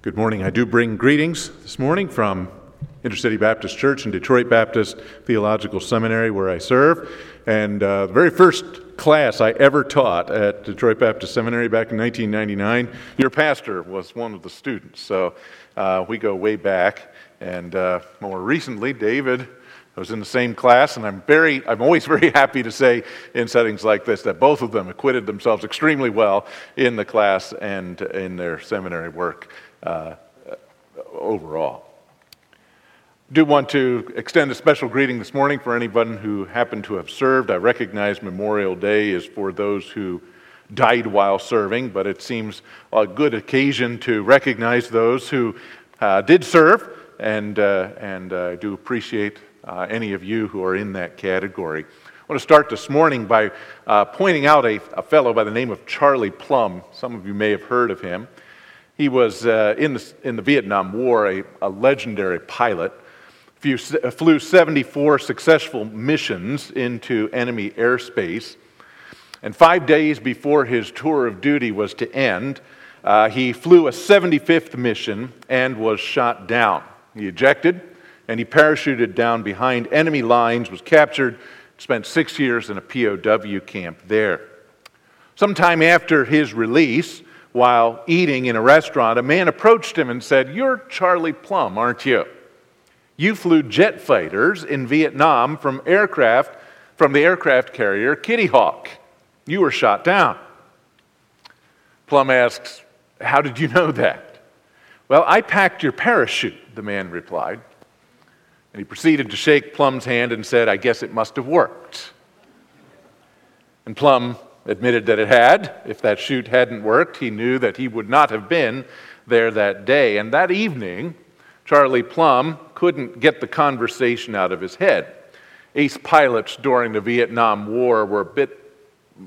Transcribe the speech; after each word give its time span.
Good 0.00 0.16
morning. 0.16 0.44
I 0.44 0.50
do 0.50 0.64
bring 0.64 0.96
greetings 0.96 1.50
this 1.62 1.76
morning 1.76 2.08
from 2.08 2.48
Intercity 3.02 3.38
Baptist 3.38 3.76
Church 3.76 4.04
and 4.04 4.12
Detroit 4.12 4.48
Baptist 4.48 4.96
Theological 5.24 5.80
Seminary, 5.80 6.30
where 6.30 6.48
I 6.48 6.58
serve. 6.58 7.10
And 7.48 7.82
uh, 7.82 8.06
the 8.06 8.12
very 8.12 8.30
first 8.30 8.96
class 8.96 9.40
I 9.40 9.50
ever 9.50 9.82
taught 9.82 10.30
at 10.30 10.62
Detroit 10.62 11.00
Baptist 11.00 11.34
Seminary 11.34 11.66
back 11.66 11.90
in 11.90 11.98
1999, 11.98 12.96
your 13.16 13.28
pastor 13.28 13.82
was 13.82 14.14
one 14.14 14.34
of 14.34 14.42
the 14.42 14.50
students. 14.50 15.00
So 15.00 15.34
uh, 15.76 16.04
we 16.08 16.16
go 16.16 16.32
way 16.36 16.54
back. 16.54 17.12
And 17.40 17.74
uh, 17.74 17.98
more 18.20 18.40
recently, 18.40 18.92
David 18.92 19.48
was 19.96 20.12
in 20.12 20.20
the 20.20 20.24
same 20.24 20.54
class, 20.54 20.96
and 20.96 21.04
I'm 21.04 21.22
very, 21.22 21.66
I'm 21.66 21.82
always 21.82 22.06
very 22.06 22.30
happy 22.30 22.62
to 22.62 22.70
say 22.70 23.02
in 23.34 23.48
settings 23.48 23.84
like 23.84 24.04
this 24.04 24.22
that 24.22 24.38
both 24.38 24.62
of 24.62 24.70
them 24.70 24.86
acquitted 24.86 25.26
themselves 25.26 25.64
extremely 25.64 26.08
well 26.08 26.46
in 26.76 26.94
the 26.94 27.04
class 27.04 27.52
and 27.52 28.00
in 28.00 28.36
their 28.36 28.60
seminary 28.60 29.08
work 29.08 29.52
uh, 29.82 30.14
overall. 31.12 31.84
Do 33.30 33.44
want 33.44 33.68
to 33.70 34.10
extend 34.16 34.50
a 34.50 34.54
special 34.54 34.88
greeting 34.88 35.18
this 35.18 35.34
morning 35.34 35.58
for 35.58 35.76
anyone 35.76 36.16
who 36.16 36.46
happened 36.46 36.84
to 36.84 36.94
have 36.94 37.10
served. 37.10 37.50
I 37.50 37.56
recognize 37.56 38.22
Memorial 38.22 38.74
Day 38.74 39.10
is 39.10 39.26
for 39.26 39.52
those 39.52 39.86
who 39.90 40.22
died 40.72 41.06
while 41.06 41.38
serving, 41.38 41.90
but 41.90 42.06
it 42.06 42.22
seems 42.22 42.62
a 42.92 43.06
good 43.06 43.34
occasion 43.34 43.98
to 44.00 44.22
recognize 44.22 44.88
those 44.88 45.28
who 45.28 45.54
uh, 46.00 46.22
did 46.22 46.44
serve, 46.44 46.88
and, 47.18 47.58
uh, 47.58 47.90
and 47.98 48.32
I 48.32 48.56
do 48.56 48.74
appreciate 48.74 49.38
uh, 49.64 49.86
any 49.90 50.12
of 50.12 50.24
you 50.24 50.48
who 50.48 50.64
are 50.64 50.76
in 50.76 50.92
that 50.94 51.16
category. 51.16 51.84
I 51.84 52.32
want 52.32 52.40
to 52.40 52.42
start 52.42 52.68
this 52.68 52.90
morning 52.90 53.26
by 53.26 53.50
uh, 53.86 54.04
pointing 54.04 54.46
out 54.46 54.64
a, 54.64 54.76
a, 54.94 55.02
fellow 55.02 55.32
by 55.32 55.44
the 55.44 55.50
name 55.50 55.70
of 55.70 55.84
Charlie 55.86 56.30
Plumb. 56.30 56.82
Some 56.92 57.14
of 57.14 57.26
you 57.26 57.34
may 57.34 57.50
have 57.50 57.62
heard 57.62 57.90
of 57.90 58.00
him. 58.00 58.28
He 58.98 59.08
was 59.08 59.46
uh, 59.46 59.76
in, 59.78 59.94
the, 59.94 60.14
in 60.24 60.34
the 60.34 60.42
Vietnam 60.42 60.92
War 60.92 61.30
a, 61.30 61.44
a 61.62 61.68
legendary 61.68 62.40
pilot. 62.40 62.92
flew 63.60 64.40
74 64.40 65.20
successful 65.20 65.84
missions 65.84 66.72
into 66.72 67.30
enemy 67.32 67.70
airspace. 67.70 68.56
And 69.40 69.54
five 69.54 69.86
days 69.86 70.18
before 70.18 70.64
his 70.64 70.90
tour 70.90 71.28
of 71.28 71.40
duty 71.40 71.70
was 71.70 71.94
to 71.94 72.12
end, 72.12 72.60
uh, 73.04 73.30
he 73.30 73.52
flew 73.52 73.86
a 73.86 73.92
75th 73.92 74.76
mission 74.76 75.32
and 75.48 75.76
was 75.76 76.00
shot 76.00 76.48
down. 76.48 76.82
He 77.14 77.28
ejected 77.28 77.80
and 78.26 78.40
he 78.40 78.44
parachuted 78.44 79.14
down 79.14 79.44
behind 79.44 79.86
enemy 79.92 80.22
lines, 80.22 80.72
was 80.72 80.82
captured, 80.82 81.38
spent 81.78 82.04
six 82.04 82.36
years 82.36 82.68
in 82.68 82.76
a 82.76 82.80
POW 82.80 83.60
camp 83.64 84.00
there. 84.08 84.40
Sometime 85.36 85.82
after 85.82 86.24
his 86.24 86.52
release, 86.52 87.22
while 87.52 88.02
eating 88.06 88.46
in 88.46 88.56
a 88.56 88.60
restaurant, 88.60 89.18
a 89.18 89.22
man 89.22 89.48
approached 89.48 89.96
him 89.96 90.10
and 90.10 90.22
said, 90.22 90.54
You're 90.54 90.78
Charlie 90.88 91.32
Plumb, 91.32 91.78
aren't 91.78 92.04
you? 92.06 92.24
You 93.16 93.34
flew 93.34 93.62
jet 93.62 94.00
fighters 94.00 94.62
in 94.62 94.86
Vietnam 94.86 95.56
from 95.56 95.82
aircraft 95.86 96.56
from 96.96 97.12
the 97.12 97.24
aircraft 97.24 97.72
carrier 97.72 98.16
Kitty 98.16 98.46
Hawk. 98.46 98.88
You 99.46 99.60
were 99.60 99.70
shot 99.70 100.04
down. 100.04 100.36
Plumb 102.06 102.30
asks, 102.30 102.82
How 103.20 103.40
did 103.40 103.58
you 103.58 103.68
know 103.68 103.92
that? 103.92 104.40
Well, 105.08 105.24
I 105.26 105.40
packed 105.40 105.82
your 105.82 105.92
parachute, 105.92 106.74
the 106.74 106.82
man 106.82 107.10
replied. 107.10 107.60
And 108.72 108.80
he 108.80 108.84
proceeded 108.84 109.30
to 109.30 109.36
shake 109.36 109.74
Plumb's 109.74 110.04
hand 110.04 110.32
and 110.32 110.44
said, 110.44 110.68
I 110.68 110.76
guess 110.76 111.02
it 111.02 111.12
must 111.12 111.36
have 111.36 111.46
worked. 111.46 112.12
And 113.86 113.96
Plumb 113.96 114.36
admitted 114.68 115.06
that 115.06 115.18
it 115.18 115.26
had. 115.26 115.72
If 115.86 116.00
that 116.02 116.20
chute 116.20 116.46
hadn't 116.46 116.84
worked, 116.84 117.16
he 117.16 117.30
knew 117.30 117.58
that 117.58 117.78
he 117.78 117.88
would 117.88 118.08
not 118.08 118.30
have 118.30 118.48
been 118.48 118.84
there 119.26 119.50
that 119.50 119.84
day. 119.84 120.18
And 120.18 120.32
that 120.32 120.50
evening, 120.50 121.14
Charlie 121.64 122.02
Plumb 122.02 122.58
couldn't 122.74 123.18
get 123.18 123.40
the 123.40 123.48
conversation 123.48 124.34
out 124.34 124.52
of 124.52 124.60
his 124.60 124.76
head. 124.76 125.14
Ace 125.74 125.98
pilots 125.98 126.56
during 126.56 126.92
the 126.92 127.00
Vietnam 127.00 127.66
War 127.66 128.06
were 128.06 128.20
a 128.20 128.24
bit 128.24 128.72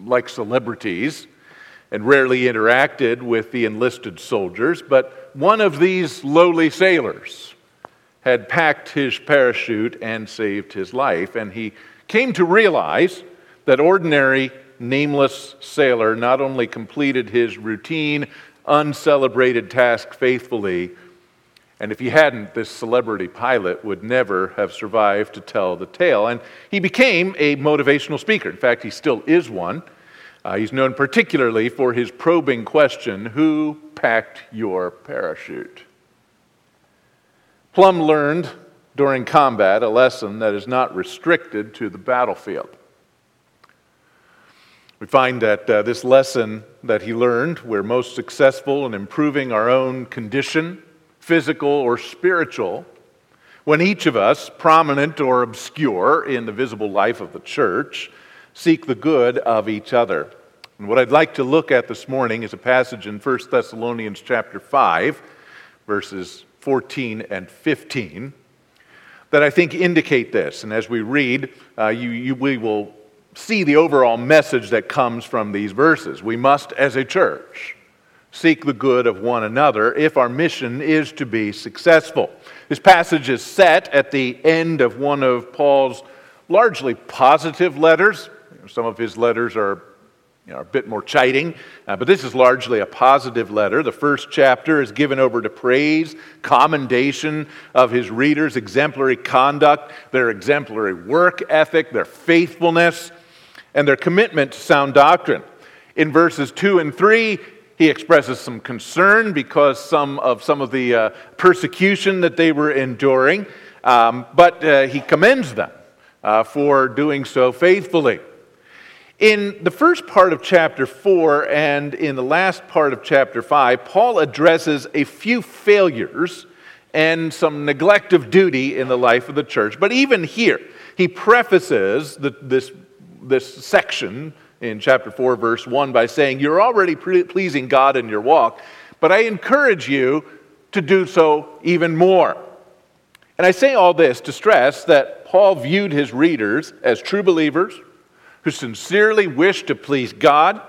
like 0.05 0.29
celebrities 0.29 1.27
and 1.91 2.07
rarely 2.07 2.41
interacted 2.43 3.21
with 3.21 3.51
the 3.51 3.65
enlisted 3.65 4.19
soldiers, 4.19 4.81
but 4.81 5.31
one 5.33 5.59
of 5.59 5.79
these 5.79 6.23
lowly 6.23 6.69
sailors 6.69 7.53
had 8.21 8.47
packed 8.47 8.89
his 8.89 9.17
parachute 9.17 9.97
and 10.01 10.29
saved 10.29 10.71
his 10.71 10.93
life. 10.93 11.35
And 11.35 11.51
he 11.51 11.73
came 12.07 12.33
to 12.33 12.45
realize 12.45 13.23
that 13.65 13.79
ordinary, 13.79 14.51
nameless 14.81 15.55
sailor 15.59 16.15
not 16.15 16.41
only 16.41 16.67
completed 16.67 17.29
his 17.29 17.57
routine, 17.57 18.27
uncelebrated 18.65 19.71
task 19.71 20.13
faithfully, 20.13 20.91
and 21.81 21.91
if 21.91 21.97
he 21.97 22.09
hadn't, 22.09 22.53
this 22.53 22.69
celebrity 22.69 23.27
pilot 23.27 23.83
would 23.83 24.03
never 24.03 24.49
have 24.49 24.71
survived 24.71 25.33
to 25.33 25.41
tell 25.41 25.75
the 25.75 25.87
tale. 25.87 26.27
And 26.27 26.39
he 26.69 26.79
became 26.79 27.35
a 27.39 27.55
motivational 27.55 28.19
speaker. 28.19 28.51
In 28.51 28.57
fact, 28.57 28.83
he 28.83 28.91
still 28.91 29.23
is 29.25 29.49
one. 29.49 29.81
Uh, 30.45 30.57
he's 30.57 30.71
known 30.71 30.93
particularly 30.93 31.69
for 31.69 31.91
his 31.91 32.11
probing 32.11 32.65
question 32.65 33.25
Who 33.25 33.79
packed 33.95 34.43
your 34.51 34.91
parachute? 34.91 35.81
Plumb 37.73 37.99
learned 37.99 38.47
during 38.95 39.25
combat 39.25 39.81
a 39.81 39.89
lesson 39.89 40.37
that 40.37 40.53
is 40.53 40.67
not 40.67 40.95
restricted 40.95 41.73
to 41.75 41.89
the 41.89 41.97
battlefield. 41.97 42.77
We 45.01 45.07
find 45.07 45.41
that 45.41 45.67
uh, 45.67 45.81
this 45.81 46.03
lesson 46.03 46.63
that 46.83 47.01
he 47.01 47.15
learned, 47.15 47.57
we're 47.61 47.81
most 47.81 48.13
successful 48.13 48.85
in 48.85 48.93
improving 48.93 49.51
our 49.51 49.67
own 49.67 50.05
condition, 50.05 50.83
physical 51.19 51.69
or 51.69 51.97
spiritual, 51.97 52.85
when 53.63 53.81
each 53.81 54.05
of 54.05 54.15
us, 54.15 54.51
prominent 54.59 55.19
or 55.19 55.41
obscure 55.41 56.23
in 56.29 56.45
the 56.45 56.51
visible 56.51 56.91
life 56.91 57.19
of 57.19 57.33
the 57.33 57.39
church, 57.39 58.11
seek 58.53 58.85
the 58.85 58.93
good 58.93 59.39
of 59.39 59.67
each 59.67 59.91
other. 59.91 60.29
And 60.77 60.87
what 60.87 60.99
I'd 60.99 61.09
like 61.09 61.33
to 61.33 61.43
look 61.43 61.71
at 61.71 61.87
this 61.87 62.07
morning 62.07 62.43
is 62.43 62.53
a 62.53 62.57
passage 62.57 63.07
in 63.07 63.17
1 63.17 63.39
Thessalonians 63.49 64.21
chapter 64.21 64.59
5, 64.59 65.19
verses 65.87 66.45
14 66.59 67.23
and 67.31 67.49
15 67.49 68.33
that 69.31 69.41
I 69.41 69.49
think 69.49 69.73
indicate 69.73 70.31
this. 70.31 70.63
And 70.63 70.71
as 70.71 70.89
we 70.89 71.01
read, 71.01 71.49
uh, 71.75 71.87
you, 71.87 72.11
you, 72.11 72.35
we 72.35 72.57
will 72.57 72.93
see 73.35 73.63
the 73.63 73.77
overall 73.77 74.17
message 74.17 74.69
that 74.71 74.89
comes 74.89 75.23
from 75.23 75.51
these 75.51 75.71
verses. 75.71 76.21
We 76.21 76.35
must, 76.35 76.73
as 76.73 76.95
a 76.95 77.05
church, 77.05 77.75
seek 78.31 78.65
the 78.65 78.73
good 78.73 79.07
of 79.07 79.19
one 79.21 79.43
another 79.43 79.93
if 79.93 80.17
our 80.17 80.29
mission 80.29 80.81
is 80.81 81.11
to 81.13 81.25
be 81.25 81.51
successful. 81.51 82.29
This 82.69 82.79
passage 82.79 83.29
is 83.29 83.41
set 83.41 83.89
at 83.89 84.11
the 84.11 84.37
end 84.45 84.81
of 84.81 84.97
one 84.97 85.23
of 85.23 85.51
Paul's 85.51 86.03
largely 86.47 86.95
positive 86.95 87.77
letters. 87.77 88.29
Some 88.67 88.85
of 88.85 88.97
his 88.97 89.17
letters 89.17 89.55
are 89.55 89.83
you 90.47 90.53
know, 90.53 90.59
a 90.59 90.65
bit 90.65 90.87
more 90.87 91.03
chiding, 91.03 91.53
uh, 91.87 91.95
but 91.95 92.07
this 92.07 92.23
is 92.23 92.33
largely 92.33 92.79
a 92.79 92.85
positive 92.85 93.51
letter. 93.51 93.83
The 93.83 93.91
first 93.91 94.29
chapter 94.31 94.81
is 94.81 94.91
given 94.91 95.19
over 95.19 95.41
to 95.41 95.49
praise, 95.49 96.15
commendation 96.41 97.47
of 97.75 97.91
his 97.91 98.09
readers' 98.09 98.57
exemplary 98.57 99.17
conduct, 99.17 99.93
their 100.11 100.29
exemplary 100.29 100.93
work 100.93 101.43
ethic, 101.49 101.91
their 101.91 102.05
faithfulness, 102.05 103.11
and 103.73 103.87
their 103.87 103.95
commitment 103.95 104.51
to 104.53 104.59
sound 104.59 104.93
doctrine. 104.93 105.43
In 105.95 106.11
verses 106.11 106.51
2 106.51 106.79
and 106.79 106.95
3, 106.95 107.39
he 107.77 107.89
expresses 107.89 108.39
some 108.39 108.59
concern 108.59 109.33
because 109.33 109.83
some 109.83 110.19
of 110.19 110.43
some 110.43 110.61
of 110.61 110.71
the 110.71 110.95
uh, 110.95 111.09
persecution 111.37 112.21
that 112.21 112.37
they 112.37 112.51
were 112.51 112.71
enduring, 112.71 113.45
um, 113.83 114.25
but 114.35 114.63
uh, 114.63 114.87
he 114.87 115.01
commends 115.01 115.53
them 115.53 115.71
uh, 116.23 116.43
for 116.43 116.87
doing 116.87 117.25
so 117.25 117.51
faithfully. 117.51 118.19
In 119.17 119.63
the 119.63 119.71
first 119.71 120.07
part 120.07 120.33
of 120.33 120.41
chapter 120.41 120.85
4 120.85 121.47
and 121.49 121.93
in 121.93 122.15
the 122.15 122.23
last 122.23 122.67
part 122.67 122.91
of 122.91 123.03
chapter 123.03 123.43
5, 123.43 123.85
Paul 123.85 124.19
addresses 124.19 124.87
a 124.93 125.03
few 125.03 125.43
failures 125.43 126.47
and 126.93 127.33
some 127.33 127.65
neglect 127.65 128.13
of 128.13 128.29
duty 128.29 128.79
in 128.79 128.87
the 128.87 128.97
life 128.97 129.29
of 129.29 129.35
the 129.35 129.43
church. 129.43 129.79
But 129.79 129.91
even 129.91 130.23
here, 130.23 130.59
he 130.97 131.07
prefaces 131.07 132.15
the, 132.17 132.35
this, 132.41 132.71
this 133.21 133.65
section 133.65 134.33
in 134.61 134.79
chapter 134.79 135.11
4, 135.11 135.35
verse 135.35 135.65
1, 135.65 135.91
by 135.91 136.05
saying, 136.05 136.39
You're 136.39 136.61
already 136.61 136.95
pleasing 136.95 137.67
God 137.67 137.97
in 137.97 138.09
your 138.09 138.21
walk, 138.21 138.59
but 138.99 139.11
I 139.11 139.19
encourage 139.19 139.89
you 139.89 140.23
to 140.71 140.81
do 140.81 141.05
so 141.05 141.59
even 141.63 141.95
more. 141.95 142.37
And 143.37 143.45
I 143.45 143.51
say 143.51 143.73
all 143.73 143.93
this 143.93 144.21
to 144.21 144.31
stress 144.31 144.83
that 144.85 145.25
Paul 145.25 145.55
viewed 145.55 145.91
his 145.91 146.13
readers 146.13 146.73
as 146.83 147.01
true 147.01 147.23
believers 147.23 147.73
who 148.43 148.51
sincerely 148.51 149.27
wished 149.27 149.67
to 149.67 149.75
please 149.75 150.13
God. 150.13 150.61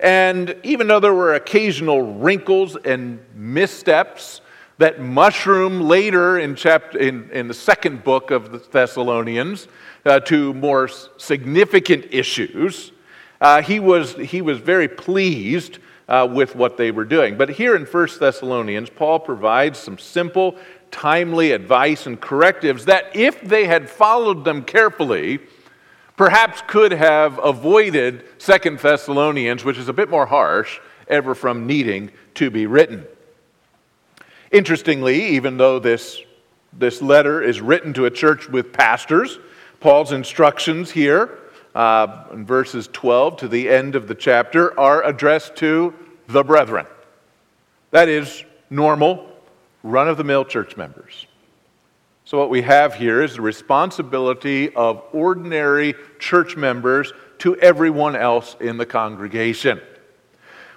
And 0.00 0.56
even 0.62 0.86
though 0.86 1.00
there 1.00 1.14
were 1.14 1.34
occasional 1.34 2.02
wrinkles 2.02 2.76
and 2.76 3.20
missteps 3.34 4.40
that 4.78 5.00
mushroom 5.00 5.80
later 5.80 6.38
in, 6.38 6.54
chapter, 6.54 6.98
in, 6.98 7.30
in 7.30 7.48
the 7.48 7.54
second 7.54 8.02
book 8.04 8.30
of 8.30 8.50
the 8.52 8.58
Thessalonians 8.58 9.68
uh, 10.06 10.20
to 10.20 10.54
more 10.54 10.88
significant 11.18 12.06
issues, 12.10 12.92
Uh, 13.40 13.62
he, 13.62 13.78
was, 13.78 14.16
he 14.16 14.42
was 14.42 14.58
very 14.58 14.88
pleased 14.88 15.78
uh, 16.08 16.26
with 16.28 16.56
what 16.56 16.76
they 16.76 16.90
were 16.90 17.04
doing. 17.04 17.36
But 17.36 17.48
here 17.50 17.76
in 17.76 17.84
1 17.84 18.08
Thessalonians, 18.18 18.90
Paul 18.90 19.20
provides 19.20 19.78
some 19.78 19.96
simple, 19.96 20.56
timely 20.90 21.52
advice 21.52 22.08
and 22.08 22.20
correctives 22.20 22.84
that, 22.86 23.14
if 23.14 23.40
they 23.40 23.66
had 23.66 23.88
followed 23.88 24.44
them 24.44 24.64
carefully, 24.64 25.38
perhaps 26.16 26.62
could 26.66 26.90
have 26.92 27.38
avoided 27.38 28.24
2 28.40 28.76
Thessalonians, 28.78 29.64
which 29.64 29.78
is 29.78 29.88
a 29.88 29.92
bit 29.92 30.10
more 30.10 30.26
harsh, 30.26 30.80
ever 31.06 31.34
from 31.34 31.66
needing 31.66 32.10
to 32.34 32.50
be 32.50 32.66
written. 32.66 33.06
Interestingly, 34.50 35.36
even 35.36 35.56
though 35.56 35.78
this, 35.78 36.20
this 36.72 37.02
letter 37.02 37.42
is 37.42 37.60
written 37.60 37.92
to 37.94 38.06
a 38.06 38.10
church 38.10 38.48
with 38.48 38.72
pastors, 38.72 39.38
Paul's 39.80 40.12
instructions 40.12 40.90
here 40.90 41.38
uh, 41.74 42.24
in 42.32 42.44
verses 42.46 42.88
12 42.92 43.36
to 43.38 43.48
the 43.48 43.68
end 43.68 43.94
of 43.94 44.08
the 44.08 44.14
chapter 44.14 44.78
are 44.78 45.04
addressed 45.04 45.56
to 45.56 45.94
the 46.26 46.42
brethren. 46.42 46.86
That 47.90 48.08
is, 48.08 48.44
normal, 48.70 49.28
run 49.82 50.08
of 50.08 50.16
the 50.16 50.24
mill 50.24 50.44
church 50.44 50.76
members. 50.76 51.26
So, 52.24 52.36
what 52.36 52.50
we 52.50 52.62
have 52.62 52.94
here 52.94 53.22
is 53.22 53.36
the 53.36 53.42
responsibility 53.42 54.74
of 54.74 55.02
ordinary 55.12 55.94
church 56.18 56.56
members 56.56 57.12
to 57.38 57.56
everyone 57.56 58.16
else 58.16 58.56
in 58.60 58.76
the 58.76 58.84
congregation. 58.84 59.80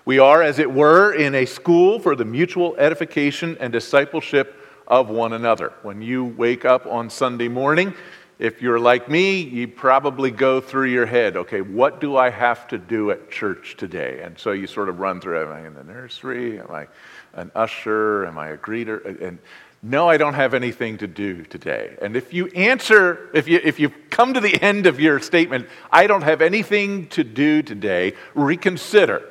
We 0.03 0.17
are, 0.17 0.41
as 0.41 0.57
it 0.57 0.71
were, 0.71 1.13
in 1.13 1.35
a 1.35 1.45
school 1.45 1.99
for 1.99 2.15
the 2.15 2.25
mutual 2.25 2.75
edification 2.77 3.55
and 3.59 3.71
discipleship 3.71 4.55
of 4.87 5.09
one 5.09 5.33
another. 5.33 5.73
When 5.83 6.01
you 6.01 6.25
wake 6.25 6.65
up 6.65 6.87
on 6.87 7.11
Sunday 7.11 7.47
morning, 7.47 7.93
if 8.39 8.63
you're 8.63 8.79
like 8.79 9.07
me, 9.07 9.41
you 9.41 9.67
probably 9.67 10.31
go 10.31 10.59
through 10.59 10.87
your 10.87 11.05
head, 11.05 11.37
okay, 11.37 11.61
what 11.61 12.01
do 12.01 12.17
I 12.17 12.31
have 12.31 12.67
to 12.69 12.79
do 12.79 13.11
at 13.11 13.29
church 13.29 13.77
today? 13.77 14.21
And 14.23 14.39
so 14.39 14.53
you 14.53 14.65
sort 14.65 14.89
of 14.89 14.99
run 14.99 15.21
through, 15.21 15.43
am 15.43 15.51
I 15.51 15.67
in 15.67 15.75
the 15.75 15.83
nursery? 15.83 16.59
Am 16.59 16.71
I 16.71 16.87
an 17.33 17.51
usher? 17.53 18.25
Am 18.25 18.39
I 18.39 18.49
a 18.49 18.57
greeter? 18.57 19.21
And 19.21 19.37
no, 19.83 20.09
I 20.09 20.17
don't 20.17 20.33
have 20.33 20.55
anything 20.55 20.97
to 20.97 21.07
do 21.07 21.43
today. 21.43 21.95
And 22.01 22.15
if 22.15 22.33
you 22.33 22.47
answer, 22.47 23.29
if 23.35 23.47
you, 23.47 23.59
if 23.63 23.79
you 23.79 23.89
come 24.09 24.33
to 24.33 24.39
the 24.39 24.59
end 24.59 24.87
of 24.87 24.99
your 24.99 25.19
statement, 25.19 25.67
I 25.91 26.07
don't 26.07 26.23
have 26.23 26.41
anything 26.41 27.07
to 27.09 27.23
do 27.23 27.61
today, 27.61 28.13
reconsider 28.33 29.27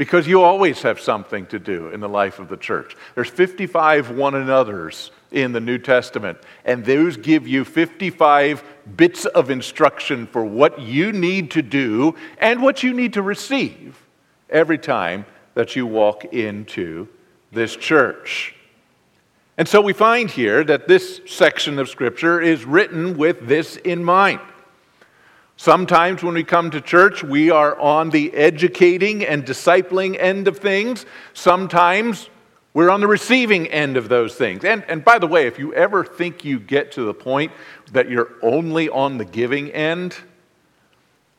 because 0.00 0.26
you 0.26 0.40
always 0.40 0.80
have 0.80 0.98
something 0.98 1.44
to 1.44 1.58
do 1.58 1.90
in 1.90 2.00
the 2.00 2.08
life 2.08 2.38
of 2.38 2.48
the 2.48 2.56
church. 2.56 2.96
There's 3.14 3.28
55 3.28 4.12
one 4.12 4.34
another's 4.34 5.10
in 5.30 5.52
the 5.52 5.60
New 5.60 5.76
Testament, 5.76 6.38
and 6.64 6.82
those 6.82 7.18
give 7.18 7.46
you 7.46 7.66
55 7.66 8.64
bits 8.96 9.26
of 9.26 9.50
instruction 9.50 10.26
for 10.26 10.42
what 10.42 10.80
you 10.80 11.12
need 11.12 11.50
to 11.50 11.60
do 11.60 12.14
and 12.38 12.62
what 12.62 12.82
you 12.82 12.94
need 12.94 13.12
to 13.12 13.20
receive 13.20 14.02
every 14.48 14.78
time 14.78 15.26
that 15.52 15.76
you 15.76 15.84
walk 15.84 16.24
into 16.32 17.06
this 17.52 17.76
church. 17.76 18.54
And 19.58 19.68
so 19.68 19.82
we 19.82 19.92
find 19.92 20.30
here 20.30 20.64
that 20.64 20.88
this 20.88 21.20
section 21.26 21.78
of 21.78 21.90
Scripture 21.90 22.40
is 22.40 22.64
written 22.64 23.18
with 23.18 23.46
this 23.46 23.76
in 23.76 24.02
mind. 24.02 24.40
Sometimes 25.60 26.22
when 26.22 26.32
we 26.32 26.42
come 26.42 26.70
to 26.70 26.80
church, 26.80 27.22
we 27.22 27.50
are 27.50 27.78
on 27.78 28.08
the 28.08 28.32
educating 28.32 29.26
and 29.26 29.44
discipling 29.44 30.18
end 30.18 30.48
of 30.48 30.56
things. 30.56 31.04
Sometimes 31.34 32.30
we're 32.72 32.88
on 32.88 33.02
the 33.02 33.06
receiving 33.06 33.66
end 33.66 33.98
of 33.98 34.08
those 34.08 34.36
things. 34.36 34.64
And, 34.64 34.82
and 34.88 35.04
by 35.04 35.18
the 35.18 35.26
way, 35.26 35.46
if 35.46 35.58
you 35.58 35.74
ever 35.74 36.02
think 36.02 36.46
you 36.46 36.58
get 36.58 36.92
to 36.92 37.02
the 37.02 37.12
point 37.12 37.52
that 37.92 38.08
you're 38.08 38.30
only 38.40 38.88
on 38.88 39.18
the 39.18 39.26
giving 39.26 39.70
end, 39.72 40.16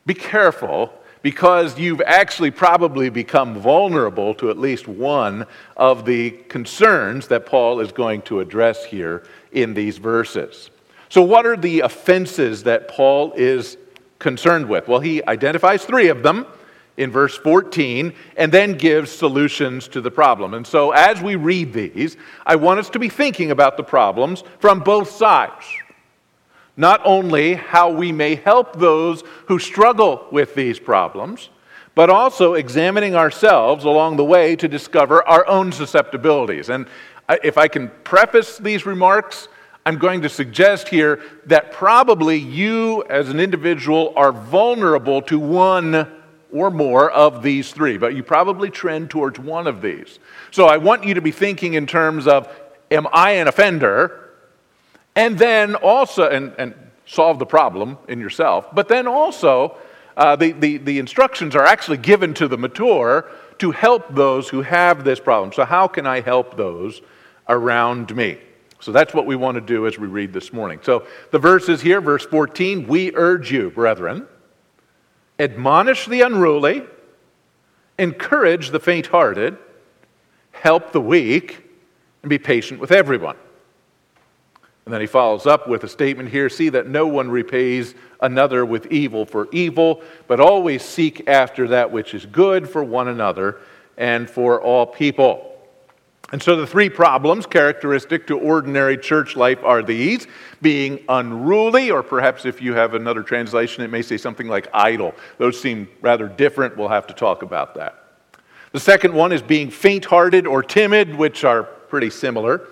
be 0.06 0.14
careful 0.14 0.92
because 1.22 1.76
you've 1.76 2.02
actually 2.02 2.52
probably 2.52 3.10
become 3.10 3.58
vulnerable 3.58 4.34
to 4.34 4.50
at 4.50 4.56
least 4.56 4.86
one 4.86 5.46
of 5.76 6.04
the 6.04 6.30
concerns 6.48 7.26
that 7.26 7.44
Paul 7.44 7.80
is 7.80 7.90
going 7.90 8.22
to 8.22 8.38
address 8.38 8.84
here 8.84 9.24
in 9.50 9.74
these 9.74 9.98
verses. 9.98 10.70
So, 11.08 11.22
what 11.22 11.44
are 11.44 11.56
the 11.56 11.80
offenses 11.80 12.62
that 12.62 12.86
Paul 12.86 13.32
is 13.32 13.78
concerned 14.22 14.68
with? 14.68 14.88
Well, 14.88 15.00
he 15.00 15.22
identifies 15.24 15.84
three 15.84 16.08
of 16.08 16.22
them 16.22 16.46
in 16.96 17.10
verse 17.10 17.36
14 17.36 18.14
and 18.36 18.52
then 18.52 18.78
gives 18.78 19.10
solutions 19.10 19.88
to 19.88 20.00
the 20.00 20.10
problem. 20.10 20.54
And 20.54 20.66
so, 20.66 20.92
as 20.92 21.20
we 21.20 21.36
read 21.36 21.72
these, 21.72 22.16
I 22.46 22.56
want 22.56 22.80
us 22.80 22.88
to 22.90 22.98
be 22.98 23.10
thinking 23.10 23.50
about 23.50 23.76
the 23.76 23.82
problems 23.82 24.44
from 24.60 24.80
both 24.80 25.10
sides. 25.10 25.66
Not 26.76 27.02
only 27.04 27.54
how 27.54 27.90
we 27.90 28.12
may 28.12 28.36
help 28.36 28.76
those 28.76 29.22
who 29.48 29.58
struggle 29.58 30.26
with 30.30 30.54
these 30.54 30.78
problems, 30.78 31.50
but 31.94 32.08
also 32.08 32.54
examining 32.54 33.14
ourselves 33.14 33.84
along 33.84 34.16
the 34.16 34.24
way 34.24 34.56
to 34.56 34.68
discover 34.68 35.26
our 35.28 35.46
own 35.46 35.72
susceptibilities. 35.72 36.70
And 36.70 36.86
if 37.44 37.58
I 37.58 37.68
can 37.68 37.90
preface 38.04 38.56
these 38.56 38.86
remarks, 38.86 39.48
I'm 39.84 39.98
going 39.98 40.22
to 40.22 40.28
suggest 40.28 40.88
here 40.88 41.20
that 41.46 41.72
probably 41.72 42.38
you 42.38 43.02
as 43.04 43.28
an 43.28 43.40
individual 43.40 44.12
are 44.14 44.30
vulnerable 44.30 45.22
to 45.22 45.38
one 45.38 46.08
or 46.52 46.70
more 46.70 47.10
of 47.10 47.42
these 47.42 47.72
three, 47.72 47.96
but 47.96 48.14
you 48.14 48.22
probably 48.22 48.70
trend 48.70 49.10
towards 49.10 49.38
one 49.38 49.66
of 49.66 49.82
these. 49.82 50.18
So 50.50 50.66
I 50.66 50.76
want 50.76 51.04
you 51.04 51.14
to 51.14 51.20
be 51.20 51.32
thinking 51.32 51.74
in 51.74 51.86
terms 51.86 52.26
of 52.26 52.48
am 52.90 53.08
I 53.12 53.32
an 53.32 53.48
offender? 53.48 54.30
And 55.16 55.38
then 55.38 55.74
also, 55.74 56.28
and, 56.28 56.54
and 56.58 56.74
solve 57.06 57.38
the 57.38 57.46
problem 57.46 57.98
in 58.06 58.20
yourself, 58.20 58.72
but 58.72 58.88
then 58.88 59.06
also, 59.06 59.76
uh, 60.16 60.36
the, 60.36 60.52
the, 60.52 60.76
the 60.76 60.98
instructions 60.98 61.56
are 61.56 61.64
actually 61.64 61.96
given 61.96 62.34
to 62.34 62.46
the 62.46 62.58
mature 62.58 63.30
to 63.58 63.70
help 63.70 64.14
those 64.14 64.48
who 64.48 64.62
have 64.62 65.04
this 65.04 65.18
problem. 65.18 65.52
So, 65.52 65.64
how 65.64 65.88
can 65.88 66.06
I 66.06 66.20
help 66.20 66.56
those 66.56 67.00
around 67.48 68.14
me? 68.14 68.38
So 68.82 68.90
that's 68.90 69.14
what 69.14 69.26
we 69.26 69.36
want 69.36 69.54
to 69.54 69.60
do 69.60 69.86
as 69.86 69.96
we 69.96 70.08
read 70.08 70.32
this 70.32 70.52
morning. 70.52 70.80
So 70.82 71.06
the 71.30 71.38
verse 71.38 71.68
is 71.68 71.80
here, 71.80 72.00
verse 72.00 72.26
14. 72.26 72.88
We 72.88 73.14
urge 73.14 73.52
you, 73.52 73.70
brethren, 73.70 74.26
admonish 75.38 76.06
the 76.06 76.22
unruly, 76.22 76.82
encourage 77.96 78.70
the 78.70 78.80
faint 78.80 79.06
hearted, 79.06 79.56
help 80.50 80.90
the 80.90 81.00
weak, 81.00 81.62
and 82.24 82.28
be 82.28 82.38
patient 82.38 82.80
with 82.80 82.90
everyone. 82.90 83.36
And 84.84 84.92
then 84.92 85.00
he 85.00 85.06
follows 85.06 85.46
up 85.46 85.68
with 85.68 85.84
a 85.84 85.88
statement 85.88 86.30
here 86.30 86.48
see 86.48 86.68
that 86.70 86.88
no 86.88 87.06
one 87.06 87.30
repays 87.30 87.94
another 88.20 88.66
with 88.66 88.86
evil 88.86 89.24
for 89.24 89.46
evil, 89.52 90.02
but 90.26 90.40
always 90.40 90.82
seek 90.82 91.28
after 91.28 91.68
that 91.68 91.92
which 91.92 92.14
is 92.14 92.26
good 92.26 92.68
for 92.68 92.82
one 92.82 93.06
another 93.06 93.60
and 93.96 94.28
for 94.28 94.60
all 94.60 94.86
people. 94.86 95.51
And 96.32 96.42
so 96.42 96.56
the 96.56 96.66
three 96.66 96.88
problems 96.88 97.44
characteristic 97.44 98.26
to 98.28 98.38
ordinary 98.38 98.96
church 98.96 99.36
life 99.36 99.62
are 99.62 99.82
these 99.82 100.26
being 100.62 101.04
unruly, 101.10 101.90
or 101.90 102.02
perhaps 102.02 102.46
if 102.46 102.62
you 102.62 102.72
have 102.72 102.94
another 102.94 103.22
translation, 103.22 103.84
it 103.84 103.90
may 103.90 104.00
say 104.00 104.16
something 104.16 104.48
like 104.48 104.66
idle. 104.72 105.14
Those 105.36 105.60
seem 105.60 105.88
rather 106.00 106.28
different. 106.28 106.78
We'll 106.78 106.88
have 106.88 107.06
to 107.08 107.14
talk 107.14 107.42
about 107.42 107.74
that. 107.74 107.98
The 108.72 108.80
second 108.80 109.12
one 109.12 109.32
is 109.32 109.42
being 109.42 109.70
faint 109.70 110.06
hearted 110.06 110.46
or 110.46 110.62
timid, 110.62 111.14
which 111.14 111.44
are 111.44 111.64
pretty 111.64 112.08
similar. 112.08 112.66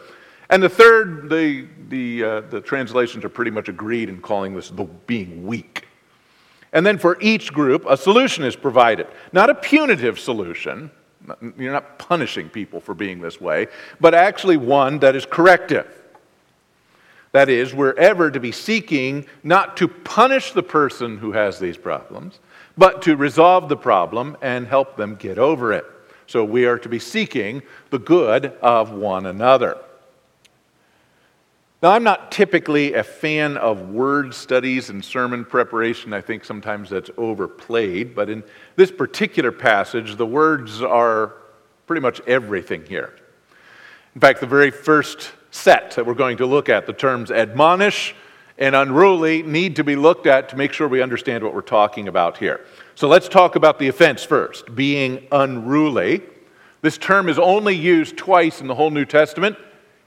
And 0.49 0.63
the 0.63 0.69
third, 0.71 1.29
the, 1.29 1.69
the, 1.89 2.25
uh, 2.25 2.41
the 2.41 2.63
translations 2.63 3.27
are 3.27 3.29
pretty 3.29 3.51
much 3.51 3.69
agreed 3.69 4.09
in 4.09 4.23
calling 4.23 4.55
this 4.55 4.71
the 4.71 4.85
being 4.85 5.47
weak. 5.47 5.87
And 6.73 6.87
then 6.87 6.97
for 6.97 7.19
each 7.21 7.53
group, 7.53 7.85
a 7.87 7.97
solution 7.97 8.45
is 8.45 8.57
provided. 8.57 9.07
Not 9.33 9.51
a 9.51 9.55
punitive 9.55 10.19
solution, 10.19 10.91
you're 11.59 11.73
not 11.73 11.99
punishing 11.99 12.49
people 12.49 12.81
for 12.81 12.95
being 12.95 13.21
this 13.21 13.41
way, 13.41 13.69
but 14.01 14.15
actually 14.15 14.57
one 14.57 14.99
that 15.01 15.17
is 15.17 15.27
corrective. 15.27 15.87
That 17.33 17.49
is, 17.49 17.73
we're 17.73 17.95
ever 17.95 18.31
to 18.31 18.41
be 18.41 18.53
seeking 18.53 19.27
not 19.45 19.77
to 19.77 19.87
punish 19.87 20.53
the 20.53 20.63
person 20.63 21.19
who 21.19 21.33
has 21.33 21.59
these 21.59 21.77
problems, 21.77 22.41
but 22.77 23.03
to 23.03 23.17
resolve 23.17 23.69
the 23.69 23.77
problem 23.77 24.37
and 24.43 24.67
help 24.67 24.97
them 24.97 25.15
get 25.15 25.39
over 25.39 25.73
it. 25.73 25.85
So 26.27 26.45
we 26.45 26.65
are 26.67 26.79
to 26.79 26.89
be 26.89 26.99
seeking 26.99 27.63
the 27.91 27.99
good 27.99 28.47
of 28.63 28.93
one 28.93 29.27
another. 29.27 29.79
Now, 31.83 31.93
I'm 31.93 32.05
not 32.05 32.31
typically 32.31 32.93
a 32.93 33.03
fan 33.03 33.57
of 33.57 33.89
word 33.89 34.35
studies 34.35 34.91
and 34.91 35.03
sermon 35.03 35.47
preparation. 35.47 36.13
I 36.13 36.21
think 36.21 36.45
sometimes 36.45 36.91
that's 36.91 37.11
overplayed. 37.17 38.15
But 38.15 38.29
in 38.29 38.45
this 38.77 38.91
particular 38.91 39.51
passage, 39.51 40.17
the 40.17 40.27
words 40.27 40.83
are 40.83 41.37
pretty 41.87 42.03
much 42.03 42.21
everything 42.27 42.85
here. 42.85 43.15
In 44.15 44.21
fact, 44.21 44.41
the 44.41 44.47
very 44.47 44.71
first 44.71 45.33
set 45.53 45.93
that 45.93 46.05
we're 46.05 46.13
going 46.13 46.37
to 46.37 46.47
look 46.47 46.69
at, 46.69 46.87
the 46.87 46.93
terms 46.93 47.31
admonish 47.31 48.15
and 48.59 48.77
unruly, 48.77 49.43
need 49.43 49.77
to 49.77 49.85
be 49.85 49.97
looked 49.97 50.27
at 50.27 50.51
to 50.51 50.57
make 50.57 50.75
sure 50.75 50.87
we 50.87 51.01
understand 51.01 51.43
what 51.43 51.55
we're 51.55 51.63
talking 51.63 52.09
about 52.09 52.37
here. 52.37 52.61
So 52.95 53.09
let's 53.09 53.27
talk 53.27 53.57
about 53.57 53.79
the 53.79 53.89
offense 53.89 54.23
first 54.23 54.75
being 54.75 55.27
unruly. 55.33 56.21
This 56.83 56.99
term 56.99 57.31
is 57.31 57.39
only 57.39 57.75
used 57.75 58.19
twice 58.19 58.61
in 58.61 58.67
the 58.67 58.75
whole 58.75 58.91
New 58.91 59.07
Testament 59.07 59.57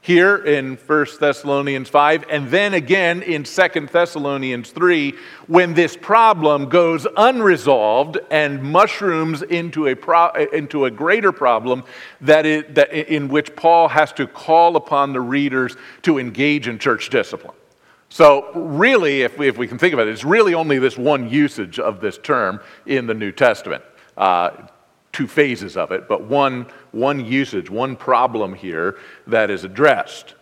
here 0.04 0.36
in 0.36 0.76
1 0.76 1.06
Thessalonians 1.18 1.88
5 1.88 2.26
and 2.28 2.50
then 2.50 2.74
again 2.74 3.22
in 3.22 3.42
2 3.42 3.88
Thessalonians 3.90 4.70
3 4.70 5.14
when 5.46 5.72
this 5.72 5.96
problem 5.96 6.68
goes 6.68 7.06
unresolved 7.16 8.18
and 8.30 8.62
mushrooms 8.62 9.40
into 9.40 9.86
a, 9.86 9.94
pro- 9.94 10.28
into 10.52 10.84
a 10.84 10.90
greater 10.90 11.32
problem 11.32 11.82
that, 12.20 12.44
it, 12.44 12.74
that 12.74 12.92
in 12.92 13.28
which 13.28 13.56
Paul 13.56 13.88
has 13.88 14.12
to 14.12 14.26
call 14.26 14.76
upon 14.76 15.14
the 15.14 15.22
readers 15.22 15.74
to 16.02 16.18
engage 16.18 16.68
in 16.68 16.78
church 16.78 17.08
discipline. 17.08 17.56
So, 18.10 18.52
really, 18.52 19.22
if 19.22 19.38
we, 19.38 19.48
if 19.48 19.56
we 19.56 19.66
can 19.66 19.78
think 19.78 19.94
about 19.94 20.06
it, 20.06 20.12
it's 20.12 20.22
really 20.22 20.52
only 20.52 20.78
this 20.78 20.98
one 20.98 21.30
usage 21.30 21.78
of 21.78 22.02
this 22.02 22.18
term 22.18 22.60
in 22.84 23.06
the 23.06 23.14
New 23.14 23.32
Testament. 23.32 23.82
Uh, 24.18 24.50
two 25.14 25.26
phases 25.26 25.76
of 25.76 25.92
it, 25.92 26.08
but 26.08 26.24
one, 26.24 26.66
one 26.92 27.24
usage, 27.24 27.70
one 27.70 27.96
problem 27.96 28.54
here 28.54 28.98
that 29.26 29.50
is 29.50 29.64
addressed. 29.64 30.34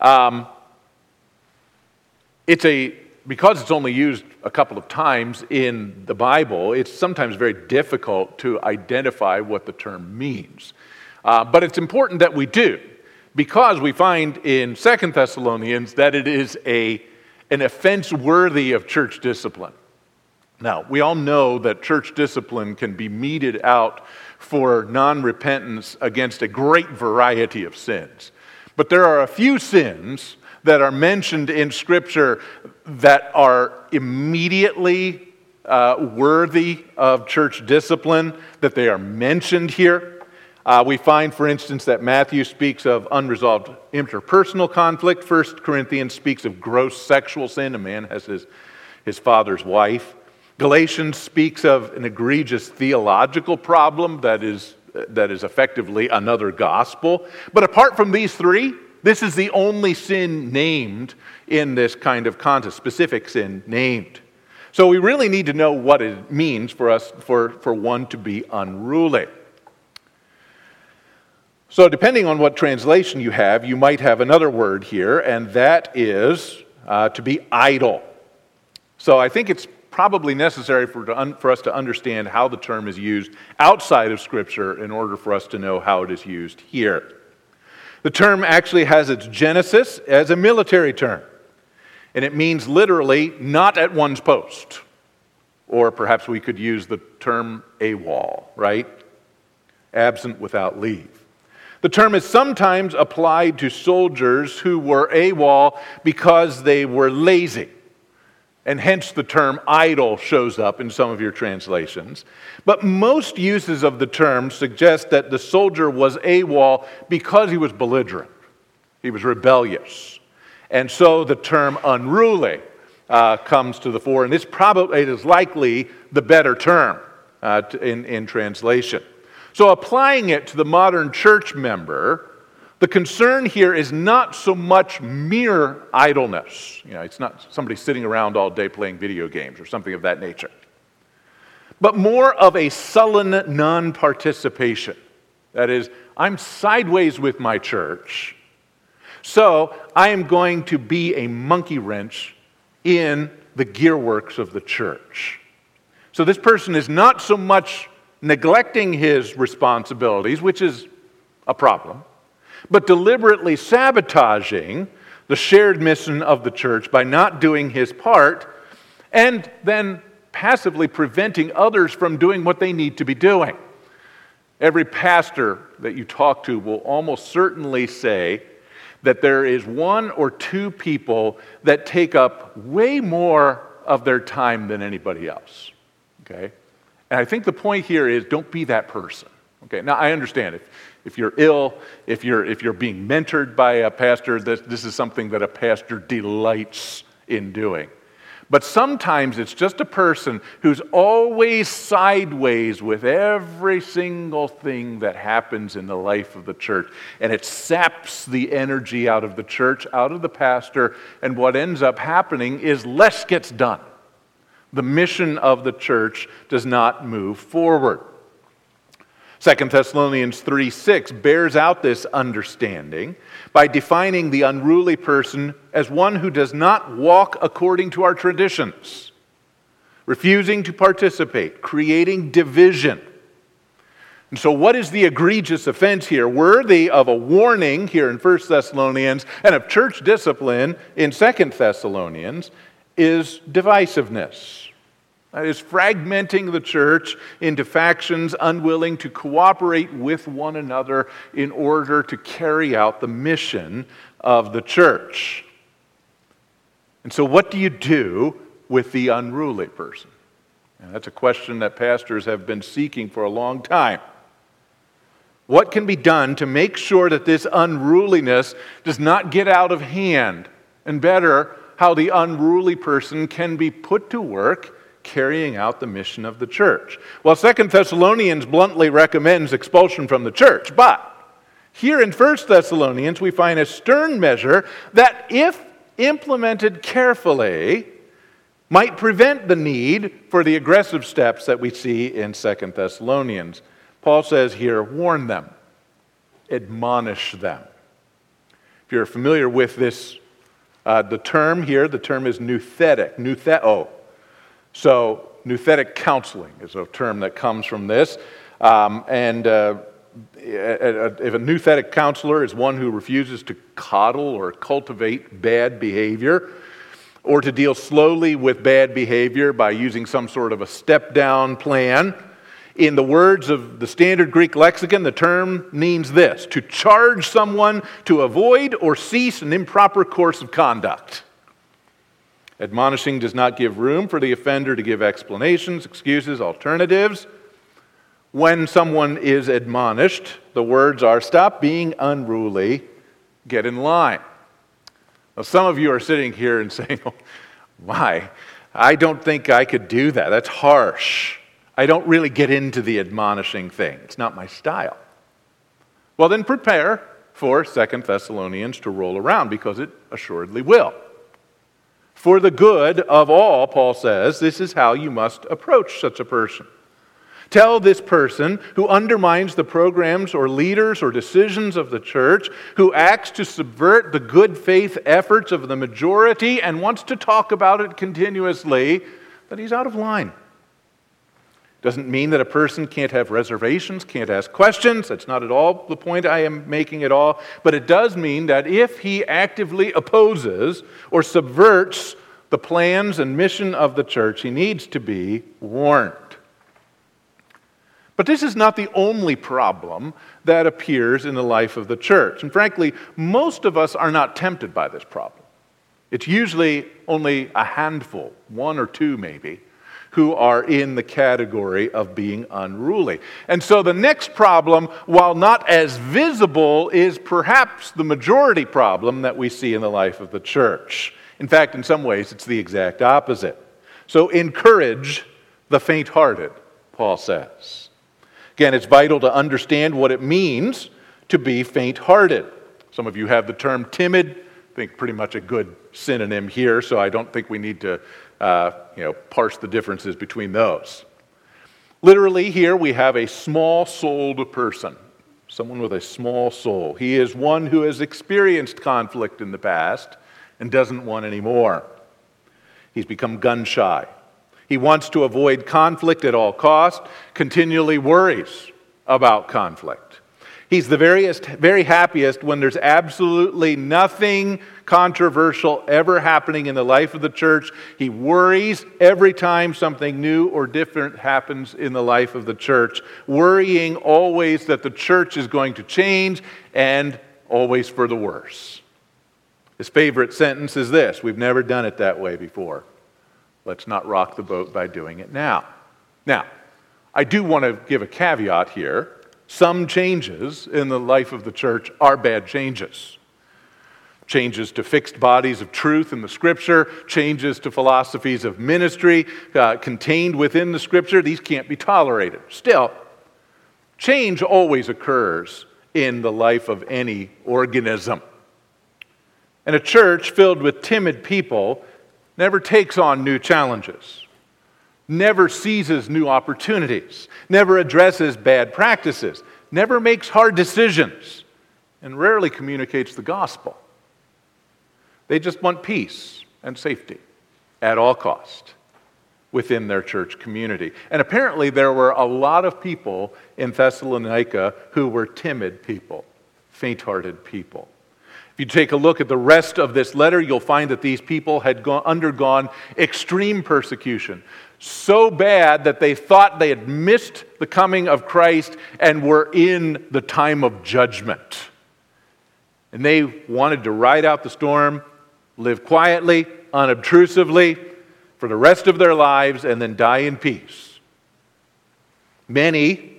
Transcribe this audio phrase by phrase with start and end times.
[0.00, 0.46] Um,
[2.46, 2.94] it's a,
[3.26, 8.38] because it's only used a couple of times in the Bible, it's sometimes very difficult
[8.38, 10.72] to identify what the term means.
[11.24, 12.80] Uh, but it's important that we do,
[13.36, 17.02] because we find in Second Thessalonians that it is a,
[17.50, 19.74] an offense worthy of church discipline.
[20.60, 24.06] Now, we all know that church discipline can be meted out
[24.38, 28.32] for non repentance against a great variety of sins.
[28.76, 32.42] But there are a few sins that are mentioned in Scripture
[32.84, 35.28] that are immediately
[35.64, 40.22] uh, worthy of church discipline, that they are mentioned here.
[40.66, 45.24] Uh, we find, for instance, that Matthew speaks of unresolved interpersonal conflict.
[45.24, 47.74] First Corinthians speaks of gross sexual sin.
[47.74, 48.46] A man has his,
[49.06, 50.14] his father's wife.
[50.60, 57.24] Galatians speaks of an egregious theological problem that is, that is effectively another gospel.
[57.54, 61.14] But apart from these three, this is the only sin named
[61.46, 64.20] in this kind of context, specific sin named.
[64.72, 68.18] So we really need to know what it means for us, for, for one to
[68.18, 69.28] be unruly.
[71.70, 75.90] So, depending on what translation you have, you might have another word here, and that
[75.94, 78.02] is uh, to be idle.
[78.98, 82.88] So, I think it's probably necessary for, un, for us to understand how the term
[82.88, 86.60] is used outside of Scripture in order for us to know how it is used
[86.60, 87.16] here.
[88.02, 91.22] The term actually has its genesis as a military term,
[92.14, 94.80] and it means literally not at one's post.
[95.68, 98.88] Or perhaps we could use the term AWOL, right?
[99.94, 101.24] Absent without leave.
[101.82, 107.68] The term is sometimes applied to soldiers who were AWOL because they were lazy
[108.66, 112.24] and hence the term idle shows up in some of your translations.
[112.64, 117.72] But most uses of the term suggest that the soldier was AWOL because he was
[117.72, 118.30] belligerent,
[119.02, 120.18] he was rebellious.
[120.70, 122.60] And so the term unruly
[123.08, 126.98] uh, comes to the fore, and this probably it is likely the better term
[127.42, 129.02] uh, in, in translation.
[129.52, 132.29] So applying it to the modern church member,
[132.80, 136.82] the concern here is not so much mere idleness.
[136.84, 140.02] You know, it's not somebody sitting around all day playing video games or something of
[140.02, 140.50] that nature,
[141.78, 144.96] but more of a sullen non participation.
[145.52, 148.34] That is, I'm sideways with my church,
[149.20, 152.34] so I am going to be a monkey wrench
[152.84, 155.38] in the gearworks of the church.
[156.12, 157.90] So this person is not so much
[158.22, 160.86] neglecting his responsibilities, which is
[161.46, 162.04] a problem
[162.70, 164.88] but deliberately sabotaging
[165.28, 168.62] the shared mission of the church by not doing his part
[169.12, 170.02] and then
[170.32, 173.56] passively preventing others from doing what they need to be doing.
[174.60, 178.42] Every pastor that you talk to will almost certainly say
[179.02, 184.68] that there is one or two people that take up way more of their time
[184.68, 185.72] than anybody else.
[186.22, 186.52] Okay?
[187.10, 189.28] And I think the point here is don't be that person.
[189.64, 190.62] Okay, now I understand if,
[191.04, 191.74] if you're ill,
[192.06, 195.48] if you're, if you're being mentored by a pastor, this, this is something that a
[195.48, 197.88] pastor delights in doing.
[198.50, 205.76] But sometimes it's just a person who's always sideways with every single thing that happens
[205.76, 206.90] in the life of the church.
[207.20, 211.54] And it saps the energy out of the church, out of the pastor, and what
[211.54, 213.80] ends up happening is less gets done.
[214.72, 218.00] The mission of the church does not move forward.
[219.40, 223.16] 2 Thessalonians 3 6 bears out this understanding
[223.54, 229.12] by defining the unruly person as one who does not walk according to our traditions,
[230.04, 233.00] refusing to participate, creating division.
[234.28, 236.28] And so, what is the egregious offense here?
[236.28, 242.50] Worthy of a warning here in 1 Thessalonians and of church discipline in 2 Thessalonians
[242.96, 244.69] is divisiveness.
[245.32, 252.02] That is, fragmenting the church into factions unwilling to cooperate with one another in order
[252.02, 253.86] to carry out the mission
[254.20, 255.44] of the church.
[257.04, 260.10] And so, what do you do with the unruly person?
[260.80, 264.00] And that's a question that pastors have been seeking for a long time.
[265.46, 269.80] What can be done to make sure that this unruliness does not get out of
[269.80, 270.48] hand?
[270.84, 276.24] And better, how the unruly person can be put to work carrying out the mission
[276.24, 276.98] of the church.
[277.22, 281.06] Well, Second Thessalonians bluntly recommends expulsion from the church, but
[281.72, 285.64] here in First Thessalonians we find a stern measure that, if
[285.96, 287.86] implemented carefully,
[288.68, 293.62] might prevent the need for the aggressive steps that we see in Second Thessalonians.
[294.02, 295.50] Paul says here, warn them,
[296.50, 297.62] admonish them.
[298.86, 300.16] If you're familiar with this,
[300.86, 303.88] uh, the term here, the term is nouthetic, noutheo.
[304.72, 308.18] So, nouthetic counseling is a term that comes from this.
[308.60, 309.78] Um, and uh,
[310.36, 316.50] if a nouthetic counselor is one who refuses to coddle or cultivate bad behavior,
[317.22, 321.56] or to deal slowly with bad behavior by using some sort of a step down
[321.56, 322.14] plan,
[322.76, 327.82] in the words of the standard Greek lexicon, the term means this to charge someone
[328.06, 331.24] to avoid or cease an improper course of conduct.
[332.60, 337.26] Admonishing does not give room for the offender to give explanations, excuses, alternatives.
[338.32, 342.84] When someone is admonished, the words are stop being unruly,
[343.48, 344.20] get in line.
[345.36, 347.14] Now, some of you are sitting here and saying, oh,
[347.78, 348.30] why?
[348.74, 350.28] I don't think I could do that.
[350.28, 351.38] That's harsh.
[351.78, 353.98] I don't really get into the admonishing thing.
[354.04, 354.98] It's not my style.
[356.18, 357.02] Well, then prepare
[357.32, 360.92] for Second Thessalonians to roll around because it assuredly will.
[362.20, 366.24] For the good of all, Paul says, this is how you must approach such a
[366.26, 366.66] person.
[367.48, 372.92] Tell this person who undermines the programs or leaders or decisions of the church, who
[372.92, 377.80] acts to subvert the good faith efforts of the majority and wants to talk about
[377.80, 379.00] it continuously,
[379.48, 380.30] that he's out of line.
[381.82, 385.08] Doesn't mean that a person can't have reservations, can't ask questions.
[385.08, 387.40] That's not at all the point I am making at all.
[387.62, 392.16] But it does mean that if he actively opposes or subverts
[392.50, 396.14] the plans and mission of the church, he needs to be warned.
[398.16, 400.12] But this is not the only problem
[400.44, 402.42] that appears in the life of the church.
[402.42, 405.42] And frankly, most of us are not tempted by this problem.
[406.10, 409.60] It's usually only a handful, one or two maybe,
[410.10, 413.20] who are in the category of being unruly.
[413.48, 419.36] And so the next problem, while not as visible, is perhaps the majority problem that
[419.36, 421.14] we see in the life of the church.
[421.38, 423.56] In fact, in some ways, it's the exact opposite.
[424.06, 425.24] So encourage
[425.68, 426.50] the faint hearted,
[426.92, 427.88] Paul says.
[428.54, 430.90] Again, it's vital to understand what it means
[431.28, 432.44] to be faint hearted.
[432.90, 434.44] Some of you have the term timid.
[434.72, 438.00] I think pretty much a good synonym here, so I don't think we need to
[438.40, 441.04] uh, you know, parse the differences between those.
[442.02, 444.96] Literally, here we have a small souled person,
[445.48, 446.94] someone with a small soul.
[446.94, 450.16] He is one who has experienced conflict in the past
[450.58, 451.84] and doesn't want any more.
[452.94, 454.06] He's become gun shy.
[454.68, 457.02] He wants to avoid conflict at all cost,
[457.34, 458.70] continually worries
[459.06, 460.20] about conflict.
[460.70, 467.14] He's the veriest, very happiest when there's absolutely nothing controversial ever happening in the life
[467.14, 467.70] of the church.
[467.96, 473.00] He worries every time something new or different happens in the life of the church,
[473.28, 476.42] worrying always that the church is going to change
[476.74, 478.82] and always for the worse.
[479.78, 482.82] His favorite sentence is this We've never done it that way before.
[483.64, 485.66] Let's not rock the boat by doing it now.
[486.26, 486.46] Now,
[487.14, 491.52] I do want to give a caveat here some changes in the life of the
[491.52, 493.18] church are bad changes.
[494.30, 499.76] Changes to fixed bodies of truth in the scripture, changes to philosophies of ministry uh,
[499.78, 502.40] contained within the scripture, these can't be tolerated.
[502.48, 502.92] Still,
[503.98, 508.22] change always occurs in the life of any organism.
[509.66, 511.84] And a church filled with timid people
[512.36, 514.28] never takes on new challenges
[515.08, 521.42] never seizes new opportunities, never addresses bad practices, never makes hard decisions,
[522.00, 523.76] and rarely communicates the gospel.
[525.30, 527.18] They just want peace and safety
[527.80, 528.74] at all cost
[529.52, 530.90] within their church community.
[531.08, 536.24] And apparently there were a lot of people in Thessalonica who were timid people,
[536.72, 537.86] faint-hearted people.
[538.54, 541.20] If you take a look at the rest of this letter, you'll find that these
[541.20, 544.42] people had gone, undergone extreme persecution
[544.80, 550.08] so bad that they thought they had missed the coming of Christ and were in
[550.10, 551.68] the time of judgment.
[552.90, 555.04] And they wanted to ride out the storm,
[555.60, 557.78] live quietly, unobtrusively
[558.38, 560.98] for the rest of their lives, and then die in peace.
[562.48, 563.10] Many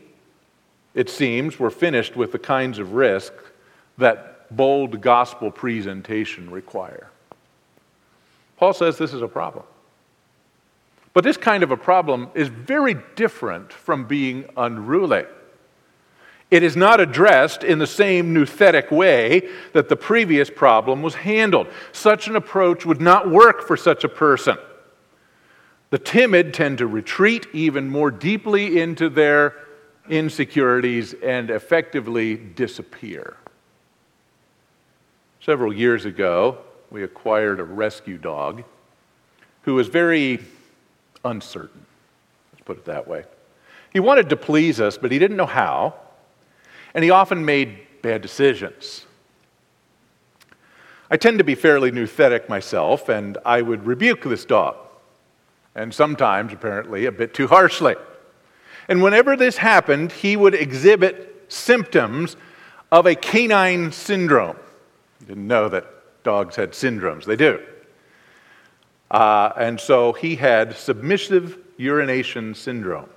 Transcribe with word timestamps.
it 0.94 1.10
seems, 1.10 1.58
were 1.58 1.70
finished 1.70 2.16
with 2.16 2.32
the 2.32 2.40
kinds 2.40 2.80
of 2.80 2.94
risk 2.94 3.34
that 3.98 4.54
bold 4.56 5.02
gospel 5.02 5.52
presentation 5.52 6.50
require. 6.50 7.10
Paul 8.58 8.74
says 8.74 8.98
this 8.98 9.14
is 9.14 9.22
a 9.22 9.28
problem. 9.28 9.66
But 11.14 11.24
this 11.24 11.38
kind 11.38 11.64
of 11.64 11.72
a 11.72 11.78
problem 11.78 12.30
is 12.34 12.48
very 12.48 12.96
different 13.16 13.72
from 13.72 14.06
being 14.06 14.46
unruly. 14.56 15.26
It 16.52 16.64
is 16.64 16.76
not 16.76 17.00
addressed 17.00 17.64
in 17.64 17.80
the 17.80 17.88
same 17.88 18.36
nouthetic 18.36 18.92
way 18.92 19.50
that 19.72 19.88
the 19.88 19.96
previous 19.96 20.50
problem 20.50 21.02
was 21.02 21.16
handled. 21.16 21.68
Such 21.94 22.28
an 22.28 22.36
approach 22.36 22.86
would 22.86 23.00
not 23.00 23.30
work 23.30 23.66
for 23.66 23.78
such 23.78 24.04
a 24.04 24.10
person. 24.10 24.58
The 25.92 25.98
timid 25.98 26.54
tend 26.54 26.80
to 26.80 26.88
retreat 26.88 27.48
even 27.54 27.90
more 27.90 28.12
deeply 28.12 28.82
into 28.82 29.10
their 29.10 29.56
insecurities 30.10 31.14
and 31.14 31.50
effectively 31.50 32.36
disappear. 32.36 33.38
Several 35.40 35.74
years 35.74 36.04
ago, 36.04 36.58
we 36.92 37.04
acquired 37.04 37.62
a 37.62 37.64
rescue 37.64 38.18
dog 38.18 38.64
who 39.62 39.76
was 39.76 39.88
very 39.88 40.40
uncertain. 41.24 41.86
Let's 42.52 42.64
put 42.66 42.78
it 42.78 42.86
that 42.86 43.08
way. 43.08 43.24
He 43.94 44.02
wanted 44.02 44.30
to 44.30 44.36
please 44.36 44.82
us, 44.82 44.98
but 44.98 45.12
he 45.12 45.20
didn't 45.20 45.38
know 45.38 45.46
how, 45.46 45.96
and 46.94 47.04
he 47.04 47.10
often 47.10 47.46
made 47.46 47.80
bad 48.02 48.22
decisions. 48.22 49.06
I 51.10 51.18
tend 51.18 51.40
to 51.40 51.44
be 51.44 51.56
fairly 51.56 51.92
nouthetic 51.92 52.48
myself, 52.48 53.10
and 53.10 53.38
I 53.46 53.62
would 53.62 53.86
rebuke 53.86 54.24
this 54.24 54.46
dog, 54.46 54.78
and 55.76 55.94
sometimes, 55.94 56.54
apparently, 56.54 57.06
a 57.06 57.12
bit 57.12 57.34
too 57.34 57.48
harshly. 57.48 57.96
And 58.88 59.04
whenever 59.04 59.36
this 59.36 59.58
happened, 59.58 60.12
he 60.12 60.36
would 60.38 60.54
exhibit 60.54 61.46
symptoms 61.50 62.38
of 62.92 63.06
a 63.06 63.16
canine 63.16 63.92
syndrome. 63.92 64.58
You 65.20 65.28
didn't 65.28 65.48
know 65.48 65.70
that 65.70 65.86
dogs 66.24 66.56
had 66.56 66.72
syndromes, 66.72 67.26
they 67.26 67.36
do. 67.36 67.62
Uh, 69.10 69.52
and 69.58 69.80
so 69.80 70.14
he 70.14 70.36
had 70.38 70.76
submissive 70.76 71.58
urination 71.78 72.56
syndrome. 72.56 73.10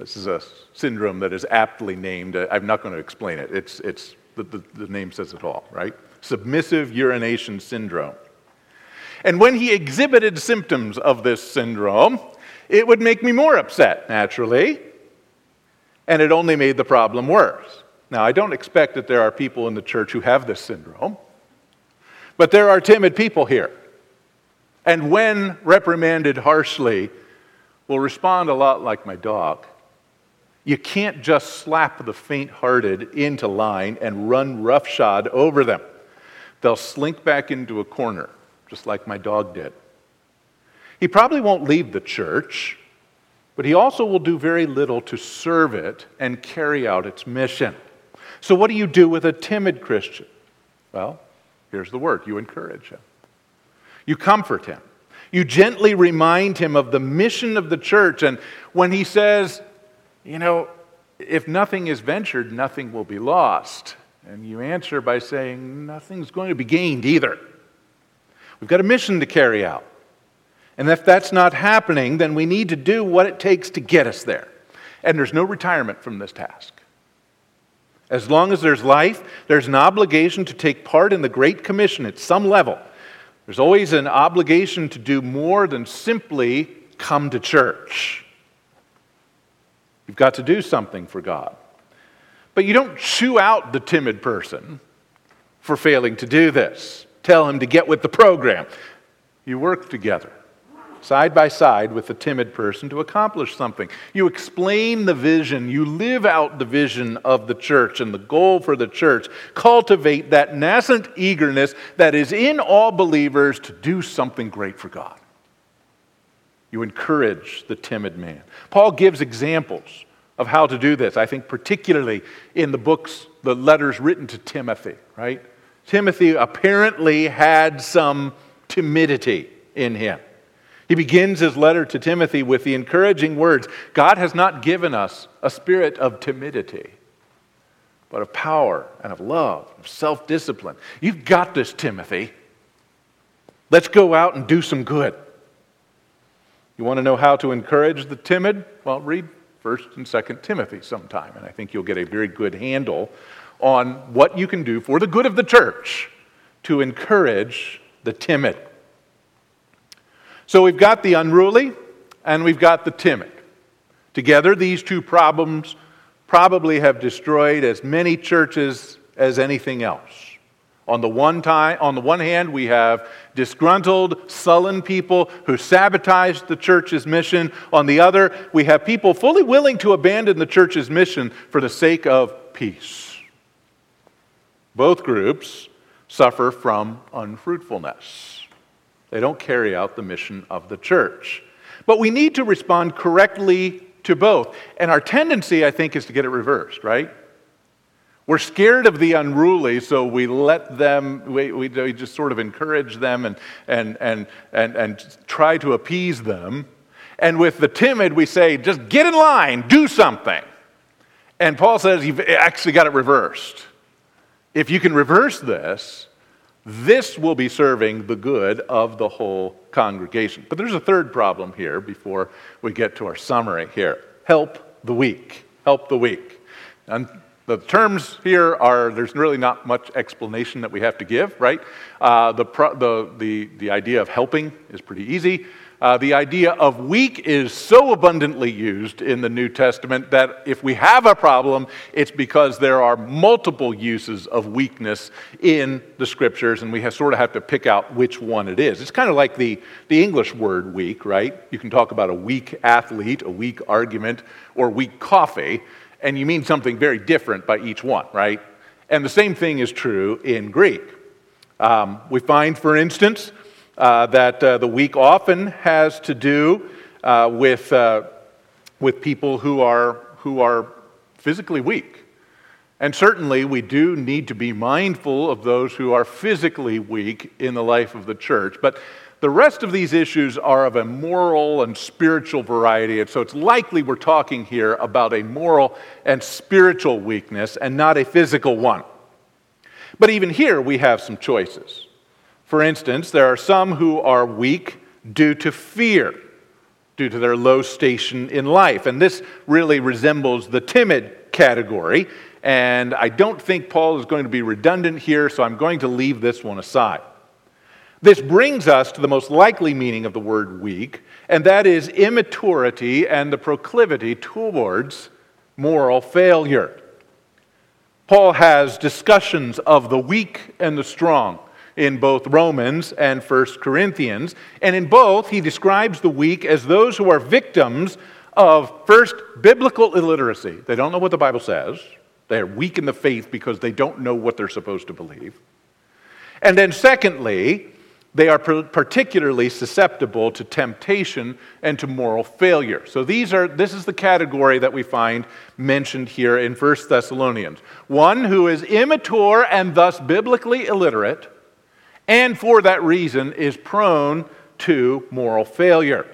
This 0.00 0.16
is 0.16 0.26
a 0.26 0.40
syndrome 0.72 1.20
that 1.20 1.32
is 1.32 1.46
aptly 1.50 1.94
named. 1.94 2.34
Uh, 2.34 2.46
I'm 2.50 2.66
not 2.66 2.82
going 2.82 2.94
to 2.94 3.00
explain 3.00 3.38
it. 3.38 3.50
It's, 3.52 3.78
it's, 3.80 4.16
the, 4.34 4.42
the, 4.42 4.64
the 4.74 4.86
name 4.88 5.12
says 5.12 5.32
it 5.32 5.44
all, 5.44 5.64
right? 5.70 5.94
Submissive 6.20 6.92
urination 6.92 7.60
syndrome. 7.60 8.14
And 9.24 9.38
when 9.38 9.54
he 9.54 9.72
exhibited 9.72 10.38
symptoms 10.38 10.98
of 10.98 11.22
this 11.22 11.42
syndrome, 11.42 12.18
it 12.68 12.86
would 12.86 13.00
make 13.00 13.22
me 13.22 13.30
more 13.30 13.56
upset, 13.56 14.08
naturally, 14.08 14.80
and 16.08 16.20
it 16.20 16.32
only 16.32 16.56
made 16.56 16.76
the 16.76 16.84
problem 16.84 17.28
worse. 17.28 17.84
Now, 18.10 18.24
I 18.24 18.32
don't 18.32 18.52
expect 18.52 18.94
that 18.94 19.06
there 19.06 19.20
are 19.20 19.30
people 19.30 19.68
in 19.68 19.74
the 19.74 19.82
church 19.82 20.12
who 20.12 20.20
have 20.20 20.46
this 20.46 20.60
syndrome, 20.60 21.16
but 22.36 22.50
there 22.50 22.70
are 22.70 22.80
timid 22.80 23.14
people 23.14 23.44
here 23.44 23.70
and 24.84 25.10
when 25.10 25.58
reprimanded 25.62 26.38
harshly, 26.38 27.10
will 27.88 28.00
respond 28.00 28.48
a 28.48 28.54
lot 28.54 28.82
like 28.82 29.04
my 29.04 29.16
dog. 29.16 29.66
You 30.64 30.76
can't 30.76 31.22
just 31.22 31.60
slap 31.60 32.04
the 32.04 32.12
faint 32.12 32.50
hearted 32.50 33.14
into 33.14 33.48
line 33.48 33.98
and 34.00 34.28
run 34.28 34.62
roughshod 34.62 35.28
over 35.28 35.64
them. 35.64 35.80
They'll 36.60 36.76
slink 36.76 37.24
back 37.24 37.50
into 37.50 37.80
a 37.80 37.84
corner, 37.84 38.28
just 38.68 38.86
like 38.86 39.06
my 39.06 39.16
dog 39.16 39.54
did. 39.54 39.72
He 40.98 41.08
probably 41.08 41.40
won't 41.40 41.64
leave 41.64 41.92
the 41.92 42.00
church, 42.00 42.78
but 43.56 43.64
he 43.64 43.72
also 43.72 44.04
will 44.04 44.18
do 44.18 44.38
very 44.38 44.66
little 44.66 45.00
to 45.02 45.16
serve 45.16 45.74
it 45.74 46.04
and 46.18 46.42
carry 46.42 46.86
out 46.86 47.06
its 47.06 47.26
mission. 47.26 47.74
So, 48.42 48.54
what 48.54 48.68
do 48.68 48.76
you 48.76 48.86
do 48.86 49.08
with 49.08 49.24
a 49.24 49.32
timid 49.32 49.80
Christian? 49.80 50.26
Well, 50.92 51.18
here's 51.70 51.90
the 51.90 51.98
word 51.98 52.22
you 52.26 52.36
encourage 52.36 52.90
him. 52.90 53.00
You 54.04 54.16
comfort 54.16 54.66
him. 54.66 54.80
You 55.32 55.44
gently 55.44 55.94
remind 55.94 56.58
him 56.58 56.76
of 56.76 56.90
the 56.90 56.98
mission 56.98 57.56
of 57.56 57.70
the 57.70 57.76
church. 57.76 58.22
And 58.22 58.38
when 58.72 58.92
he 58.92 59.04
says, 59.04 59.62
you 60.24 60.38
know, 60.38 60.68
if 61.18 61.48
nothing 61.48 61.86
is 61.86 62.00
ventured, 62.00 62.52
nothing 62.52 62.92
will 62.92 63.04
be 63.04 63.18
lost. 63.18 63.96
And 64.26 64.46
you 64.46 64.60
answer 64.60 65.00
by 65.00 65.18
saying, 65.18 65.86
nothing's 65.86 66.30
going 66.30 66.50
to 66.50 66.54
be 66.54 66.64
gained 66.64 67.04
either. 67.04 67.38
We've 68.60 68.68
got 68.68 68.80
a 68.80 68.84
mission 68.84 69.20
to 69.20 69.26
carry 69.26 69.64
out. 69.64 69.84
And 70.76 70.88
if 70.88 71.04
that's 71.04 71.32
not 71.32 71.52
happening, 71.52 72.18
then 72.18 72.34
we 72.34 72.46
need 72.46 72.70
to 72.70 72.76
do 72.76 73.04
what 73.04 73.26
it 73.26 73.38
takes 73.40 73.70
to 73.70 73.80
get 73.80 74.06
us 74.06 74.24
there. 74.24 74.48
And 75.02 75.18
there's 75.18 75.32
no 75.32 75.44
retirement 75.44 76.02
from 76.02 76.18
this 76.18 76.32
task. 76.32 76.74
As 78.10 78.28
long 78.28 78.52
as 78.52 78.60
there's 78.60 78.82
life, 78.82 79.22
there's 79.46 79.68
an 79.68 79.74
obligation 79.74 80.44
to 80.46 80.54
take 80.54 80.84
part 80.84 81.12
in 81.12 81.22
the 81.22 81.28
Great 81.28 81.64
Commission 81.64 82.06
at 82.06 82.18
some 82.18 82.48
level. 82.48 82.78
There's 83.46 83.58
always 83.58 83.92
an 83.92 84.06
obligation 84.06 84.88
to 84.90 84.98
do 84.98 85.22
more 85.22 85.66
than 85.66 85.86
simply 85.86 86.64
come 86.98 87.30
to 87.30 87.40
church. 87.40 88.24
You've 90.10 90.16
got 90.16 90.34
to 90.34 90.42
do 90.42 90.60
something 90.60 91.06
for 91.06 91.20
God. 91.20 91.54
But 92.56 92.64
you 92.64 92.72
don't 92.72 92.98
chew 92.98 93.38
out 93.38 93.72
the 93.72 93.78
timid 93.78 94.20
person 94.22 94.80
for 95.60 95.76
failing 95.76 96.16
to 96.16 96.26
do 96.26 96.50
this. 96.50 97.06
Tell 97.22 97.48
him 97.48 97.60
to 97.60 97.66
get 97.66 97.86
with 97.86 98.02
the 98.02 98.08
program. 98.08 98.66
You 99.44 99.60
work 99.60 99.88
together 99.88 100.32
side 101.00 101.32
by 101.32 101.46
side 101.46 101.92
with 101.92 102.08
the 102.08 102.14
timid 102.14 102.52
person 102.52 102.88
to 102.88 102.98
accomplish 102.98 103.54
something. 103.54 103.88
You 104.12 104.26
explain 104.26 105.04
the 105.04 105.14
vision, 105.14 105.68
you 105.68 105.84
live 105.84 106.26
out 106.26 106.58
the 106.58 106.64
vision 106.64 107.16
of 107.18 107.46
the 107.46 107.54
church 107.54 108.00
and 108.00 108.12
the 108.12 108.18
goal 108.18 108.58
for 108.58 108.74
the 108.74 108.88
church. 108.88 109.28
Cultivate 109.54 110.30
that 110.30 110.56
nascent 110.56 111.06
eagerness 111.16 111.76
that 111.98 112.16
is 112.16 112.32
in 112.32 112.58
all 112.58 112.90
believers 112.90 113.60
to 113.60 113.72
do 113.72 114.02
something 114.02 114.50
great 114.50 114.76
for 114.76 114.88
God. 114.88 115.20
You 116.70 116.82
encourage 116.82 117.64
the 117.66 117.76
timid 117.76 118.16
man. 118.16 118.42
Paul 118.70 118.92
gives 118.92 119.20
examples 119.20 120.04
of 120.38 120.46
how 120.46 120.66
to 120.66 120.78
do 120.78 120.96
this, 120.96 121.16
I 121.16 121.26
think, 121.26 121.48
particularly 121.48 122.22
in 122.54 122.72
the 122.72 122.78
books, 122.78 123.26
the 123.42 123.54
letters 123.54 124.00
written 124.00 124.26
to 124.28 124.38
Timothy, 124.38 124.94
right? 125.16 125.42
Timothy 125.86 126.30
apparently 126.30 127.28
had 127.28 127.82
some 127.82 128.32
timidity 128.68 129.50
in 129.74 129.94
him. 129.94 130.18
He 130.88 130.94
begins 130.94 131.40
his 131.40 131.56
letter 131.56 131.84
to 131.84 131.98
Timothy 131.98 132.42
with 132.42 132.64
the 132.64 132.74
encouraging 132.74 133.36
words 133.36 133.68
God 133.92 134.18
has 134.18 134.34
not 134.34 134.62
given 134.62 134.94
us 134.94 135.28
a 135.42 135.50
spirit 135.50 135.98
of 135.98 136.20
timidity, 136.20 136.90
but 138.08 138.22
of 138.22 138.32
power 138.32 138.86
and 139.04 139.12
of 139.12 139.20
love, 139.20 139.72
of 139.78 139.86
self 139.86 140.26
discipline. 140.26 140.76
You've 141.00 141.24
got 141.24 141.54
this, 141.54 141.72
Timothy. 141.72 142.32
Let's 143.70 143.88
go 143.88 144.14
out 144.14 144.36
and 144.36 144.46
do 144.46 144.62
some 144.62 144.84
good. 144.84 145.14
You 146.80 146.84
want 146.84 146.96
to 146.96 147.02
know 147.02 147.16
how 147.16 147.36
to 147.36 147.52
encourage 147.52 148.06
the 148.06 148.16
timid? 148.16 148.64
Well, 148.84 149.02
read 149.02 149.28
1st 149.62 149.98
and 149.98 150.06
2nd 150.06 150.40
Timothy 150.40 150.80
sometime, 150.80 151.36
and 151.36 151.44
I 151.44 151.50
think 151.50 151.74
you'll 151.74 151.82
get 151.82 151.98
a 151.98 152.04
very 152.04 152.26
good 152.26 152.54
handle 152.54 153.10
on 153.60 153.96
what 154.14 154.38
you 154.38 154.46
can 154.46 154.62
do 154.62 154.80
for 154.80 154.98
the 154.98 155.06
good 155.06 155.26
of 155.26 155.36
the 155.36 155.42
church 155.42 156.08
to 156.62 156.80
encourage 156.80 157.82
the 158.04 158.14
timid. 158.14 158.56
So 160.46 160.62
we've 160.62 160.78
got 160.78 161.02
the 161.02 161.12
unruly 161.12 161.72
and 162.24 162.44
we've 162.44 162.58
got 162.58 162.86
the 162.86 162.92
timid. 162.92 163.32
Together, 164.14 164.54
these 164.54 164.82
two 164.82 165.02
problems 165.02 165.76
probably 166.26 166.80
have 166.80 166.98
destroyed 166.98 167.62
as 167.62 167.84
many 167.84 168.16
churches 168.16 168.96
as 169.18 169.38
anything 169.38 169.82
else. 169.82 170.29
On 170.90 171.00
the 171.00 171.08
one, 171.08 171.40
time, 171.40 171.78
on 171.80 171.94
the 171.94 172.00
one 172.00 172.18
hand, 172.18 172.52
we 172.52 172.66
have 172.66 173.08
disgruntled, 173.36 174.28
sullen 174.28 174.82
people 174.82 175.30
who 175.46 175.56
sabotage 175.56 176.42
the 176.42 176.56
church's 176.56 177.06
mission. 177.06 177.52
On 177.72 177.86
the 177.86 178.00
other, 178.00 178.36
we 178.52 178.64
have 178.64 178.84
people 178.84 179.14
fully 179.14 179.44
willing 179.44 179.78
to 179.78 179.92
abandon 179.92 180.36
the 180.40 180.46
church's 180.46 180.90
mission 180.90 181.30
for 181.50 181.60
the 181.60 181.68
sake 181.68 182.08
of 182.08 182.52
peace. 182.54 183.16
Both 184.74 185.04
groups 185.04 185.68
suffer 186.08 186.50
from 186.50 187.00
unfruitfulness. 187.14 188.48
They 189.10 189.20
don't 189.20 189.38
carry 189.38 189.76
out 189.76 189.94
the 189.94 190.02
mission 190.02 190.44
of 190.50 190.68
the 190.68 190.76
church. 190.76 191.44
But 191.86 192.00
we 192.00 192.10
need 192.10 192.34
to 192.34 192.42
respond 192.42 192.96
correctly 192.96 193.86
to 194.02 194.16
both. 194.16 194.56
And 194.76 194.90
our 194.90 195.00
tendency, 195.00 195.64
I 195.64 195.70
think, 195.70 195.94
is 195.94 196.06
to 196.06 196.12
get 196.12 196.24
it 196.24 196.30
reversed, 196.30 196.82
right? 196.82 197.12
We're 198.30 198.38
scared 198.38 198.86
of 198.86 199.00
the 199.00 199.14
unruly, 199.14 199.80
so 199.80 200.06
we 200.06 200.28
let 200.28 200.78
them, 200.78 201.24
we, 201.32 201.50
we, 201.50 201.68
we 201.68 201.92
just 201.92 202.14
sort 202.14 202.30
of 202.30 202.38
encourage 202.38 202.98
them 202.98 203.26
and, 203.26 203.36
and, 203.66 203.96
and, 204.00 204.28
and, 204.52 204.76
and 204.76 205.16
try 205.26 205.58
to 205.58 205.72
appease 205.72 206.22
them. 206.22 206.68
And 207.18 207.40
with 207.40 207.58
the 207.58 207.66
timid, 207.66 208.12
we 208.12 208.26
say, 208.26 208.56
just 208.56 208.88
get 208.88 209.04
in 209.04 209.14
line, 209.14 209.66
do 209.66 209.88
something. 209.88 210.44
And 211.40 211.58
Paul 211.58 211.80
says 211.80 212.06
you've 212.06 212.20
actually 212.20 212.70
got 212.70 212.86
it 212.86 212.92
reversed. 212.92 213.66
If 214.54 214.70
you 214.70 214.78
can 214.78 214.94
reverse 214.94 215.40
this, 215.40 216.06
this 216.64 217.18
will 217.18 217.34
be 217.34 217.48
serving 217.48 218.06
the 218.06 218.14
good 218.14 218.60
of 218.60 218.96
the 218.96 219.08
whole 219.08 219.56
congregation. 219.72 220.46
But 220.48 220.56
there's 220.56 220.72
a 220.72 220.78
third 220.78 221.12
problem 221.12 221.52
here 221.54 221.80
before 221.80 222.30
we 222.62 222.72
get 222.72 222.94
to 222.98 223.06
our 223.06 223.16
summary 223.16 223.66
here 223.74 224.04
help 224.22 224.84
the 224.84 224.94
weak. 224.94 225.46
Help 225.64 225.88
the 225.88 225.98
weak. 225.98 226.38
And 226.86 227.08
the 227.46 227.58
terms 227.58 228.18
here 228.22 228.54
are, 228.56 228.92
there's 228.92 229.14
really 229.14 229.38
not 229.38 229.66
much 229.66 229.90
explanation 229.96 230.60
that 230.60 230.70
we 230.70 230.80
have 230.80 230.98
to 230.98 231.04
give, 231.04 231.40
right? 231.40 231.60
Uh, 232.00 232.32
the, 232.32 232.44
the, 232.44 233.10
the, 233.18 233.50
the 233.58 233.70
idea 233.70 234.00
of 234.00 234.08
helping 234.08 234.52
is 234.70 234.80
pretty 234.80 235.04
easy. 235.04 235.46
Uh, 235.80 235.96
the 235.96 236.12
idea 236.12 236.52
of 236.52 236.78
weak 236.78 237.20
is 237.20 237.54
so 237.54 237.92
abundantly 237.92 238.50
used 238.50 239.00
in 239.00 239.22
the 239.22 239.28
New 239.30 239.48
Testament 239.48 240.10
that 240.10 240.42
if 240.44 240.62
we 240.62 240.74
have 240.74 241.06
a 241.06 241.14
problem, 241.14 241.66
it's 241.94 242.10
because 242.10 242.58
there 242.58 242.82
are 242.82 242.98
multiple 242.98 243.72
uses 243.72 244.26
of 244.26 244.46
weakness 244.48 245.10
in 245.40 245.82
the 245.96 246.04
scriptures, 246.04 246.62
and 246.62 246.70
we 246.70 246.82
have, 246.82 246.92
sort 246.92 247.14
of 247.14 247.18
have 247.18 247.32
to 247.32 247.40
pick 247.40 247.66
out 247.66 247.94
which 247.94 248.20
one 248.20 248.46
it 248.46 248.60
is. 248.60 248.82
It's 248.82 248.90
kind 248.90 249.08
of 249.08 249.16
like 249.16 249.36
the, 249.36 249.58
the 249.88 250.02
English 250.02 250.34
word 250.34 250.74
weak, 250.74 251.06
right? 251.06 251.40
You 251.50 251.58
can 251.58 251.70
talk 251.70 251.92
about 251.92 252.10
a 252.10 252.14
weak 252.14 252.56
athlete, 252.62 253.22
a 253.22 253.30
weak 253.30 253.60
argument, 253.66 254.22
or 254.54 254.68
weak 254.68 255.00
coffee, 255.00 255.62
and 256.02 256.18
you 256.18 256.26
mean 256.26 256.44
something 256.44 256.78
very 256.78 256.98
different 256.98 257.46
by 257.46 257.58
each 257.58 257.84
one, 257.84 258.06
right? 258.12 258.40
And 258.88 259.04
the 259.04 259.08
same 259.10 259.34
thing 259.34 259.58
is 259.58 259.70
true 259.70 260.20
in 260.24 260.50
Greek. 260.50 260.82
Um, 261.58 262.00
we 262.10 262.20
find, 262.20 262.58
for 262.58 262.76
instance, 262.76 263.32
uh, 263.78 264.06
that 264.06 264.42
uh, 264.42 264.58
the 264.58 264.66
weak 264.66 264.96
often 264.96 265.48
has 265.48 266.00
to 266.00 266.14
do 266.14 266.68
uh, 267.04 267.30
with, 267.32 267.72
uh, 267.72 268.04
with 268.80 269.00
people 269.00 269.38
who 269.38 269.60
are, 269.60 269.94
who 270.18 270.40
are 270.40 270.66
physically 271.18 271.60
weak. 271.60 272.04
And 272.80 272.94
certainly, 272.94 273.44
we 273.44 273.60
do 273.60 273.94
need 273.94 274.28
to 274.28 274.34
be 274.34 274.54
mindful 274.54 275.30
of 275.30 275.44
those 275.44 275.74
who 275.74 275.92
are 275.92 276.04
physically 276.04 276.78
weak 276.78 277.30
in 277.38 277.52
the 277.52 277.62
life 277.62 277.94
of 277.94 278.06
the 278.06 278.14
church. 278.14 278.56
But 278.62 278.78
the 279.20 279.30
rest 279.30 279.62
of 279.62 279.70
these 279.70 279.92
issues 279.92 280.38
are 280.38 280.64
of 280.64 280.76
a 280.76 280.84
moral 280.84 281.62
and 281.62 281.76
spiritual 281.76 282.42
variety, 282.42 283.00
and 283.00 283.10
so 283.10 283.20
it's 283.20 283.34
likely 283.34 283.82
we're 283.82 283.96
talking 283.96 284.44
here 284.46 284.74
about 284.74 285.12
a 285.12 285.22
moral 285.22 285.76
and 286.06 286.22
spiritual 286.22 286.98
weakness 286.98 287.56
and 287.56 287.76
not 287.76 287.98
a 287.98 288.04
physical 288.04 288.56
one. 288.56 288.82
But 289.98 290.08
even 290.10 290.30
here, 290.30 290.60
we 290.60 290.78
have 290.78 291.02
some 291.02 291.18
choices. 291.18 291.86
For 292.44 292.62
instance, 292.62 293.10
there 293.10 293.26
are 293.26 293.36
some 293.36 293.72
who 293.72 294.00
are 294.00 294.24
weak 294.24 294.78
due 295.12 295.34
to 295.36 295.52
fear, 295.52 296.14
due 296.96 297.10
to 297.10 297.18
their 297.18 297.36
low 297.36 297.60
station 297.60 298.30
in 298.30 298.46
life. 298.46 298.86
And 298.86 299.00
this 299.00 299.22
really 299.46 299.80
resembles 299.80 300.48
the 300.48 300.60
timid 300.60 301.32
category. 301.32 302.08
And 302.42 302.94
I 302.94 303.10
don't 303.10 303.40
think 303.40 303.68
Paul 303.68 303.98
is 303.98 304.06
going 304.06 304.24
to 304.24 304.30
be 304.30 304.42
redundant 304.42 305.00
here, 305.00 305.28
so 305.28 305.42
I'm 305.42 305.58
going 305.58 305.80
to 305.80 305.88
leave 305.88 306.20
this 306.22 306.42
one 306.42 306.58
aside. 306.58 307.02
This 308.02 308.20
brings 308.20 308.66
us 308.66 308.92
to 308.92 309.00
the 309.00 309.08
most 309.08 309.30
likely 309.30 309.74
meaning 309.74 310.06
of 310.06 310.14
the 310.14 310.20
word 310.20 310.62
weak, 310.62 311.02
and 311.28 311.44
that 311.44 311.66
is 311.66 311.88
immaturity 311.88 313.06
and 313.06 313.32
the 313.32 313.38
proclivity 313.38 314.14
towards 314.14 315.10
moral 315.56 316.00
failure. 316.00 316.80
Paul 318.06 318.32
has 318.32 318.78
discussions 318.78 319.58
of 319.60 319.90
the 319.90 319.98
weak 319.98 320.54
and 320.58 320.76
the 320.76 320.82
strong 320.82 321.38
in 321.76 321.98
both 321.98 322.26
Romans 322.26 322.92
and 322.92 323.22
1 323.22 323.46
Corinthians. 323.60 324.34
And 324.60 324.74
in 324.74 324.86
both, 324.86 325.28
he 325.28 325.40
describes 325.40 326.00
the 326.00 326.10
weak 326.10 326.44
as 326.44 326.66
those 326.66 326.96
who 326.96 327.10
are 327.10 327.20
victims 327.20 327.98
of 328.32 328.72
first, 328.86 329.14
biblical 329.40 329.94
illiteracy. 329.94 330.58
They 330.66 330.74
don't 330.74 330.92
know 330.92 330.98
what 330.98 331.10
the 331.10 331.18
Bible 331.18 331.40
says, 331.40 331.80
they're 332.28 332.46
weak 332.46 332.78
in 332.78 332.84
the 332.84 332.92
faith 332.92 333.30
because 333.30 333.58
they 333.58 333.72
don't 333.72 334.00
know 334.00 334.14
what 334.14 334.36
they're 334.36 334.48
supposed 334.48 334.86
to 334.86 334.92
believe. 334.92 335.38
And 336.42 336.56
then, 336.56 336.72
secondly, 336.72 337.69
they 338.14 338.28
are 338.28 338.38
particularly 338.38 339.48
susceptible 339.48 340.32
to 340.32 340.42
temptation 340.42 341.38
and 341.62 341.78
to 341.78 341.86
moral 341.86 342.24
failure. 342.24 342.84
So 342.86 343.04
these 343.04 343.32
are 343.32 343.46
this 343.46 343.72
is 343.72 343.84
the 343.84 343.92
category 343.92 344.58
that 344.58 344.72
we 344.72 344.82
find 344.82 345.26
mentioned 345.56 346.08
here 346.08 346.38
in 346.38 346.54
1 346.54 346.76
Thessalonians. 346.88 347.60
One 347.86 348.24
who 348.24 348.48
is 348.48 348.64
immature 348.64 349.46
and 349.50 349.74
thus 349.74 350.00
biblically 350.00 350.66
illiterate 350.66 351.28
and 352.08 352.36
for 352.36 352.60
that 352.62 352.82
reason 352.82 353.32
is 353.34 353.56
prone 353.56 354.24
to 354.58 355.06
moral 355.12 355.44
failure. 355.44 356.06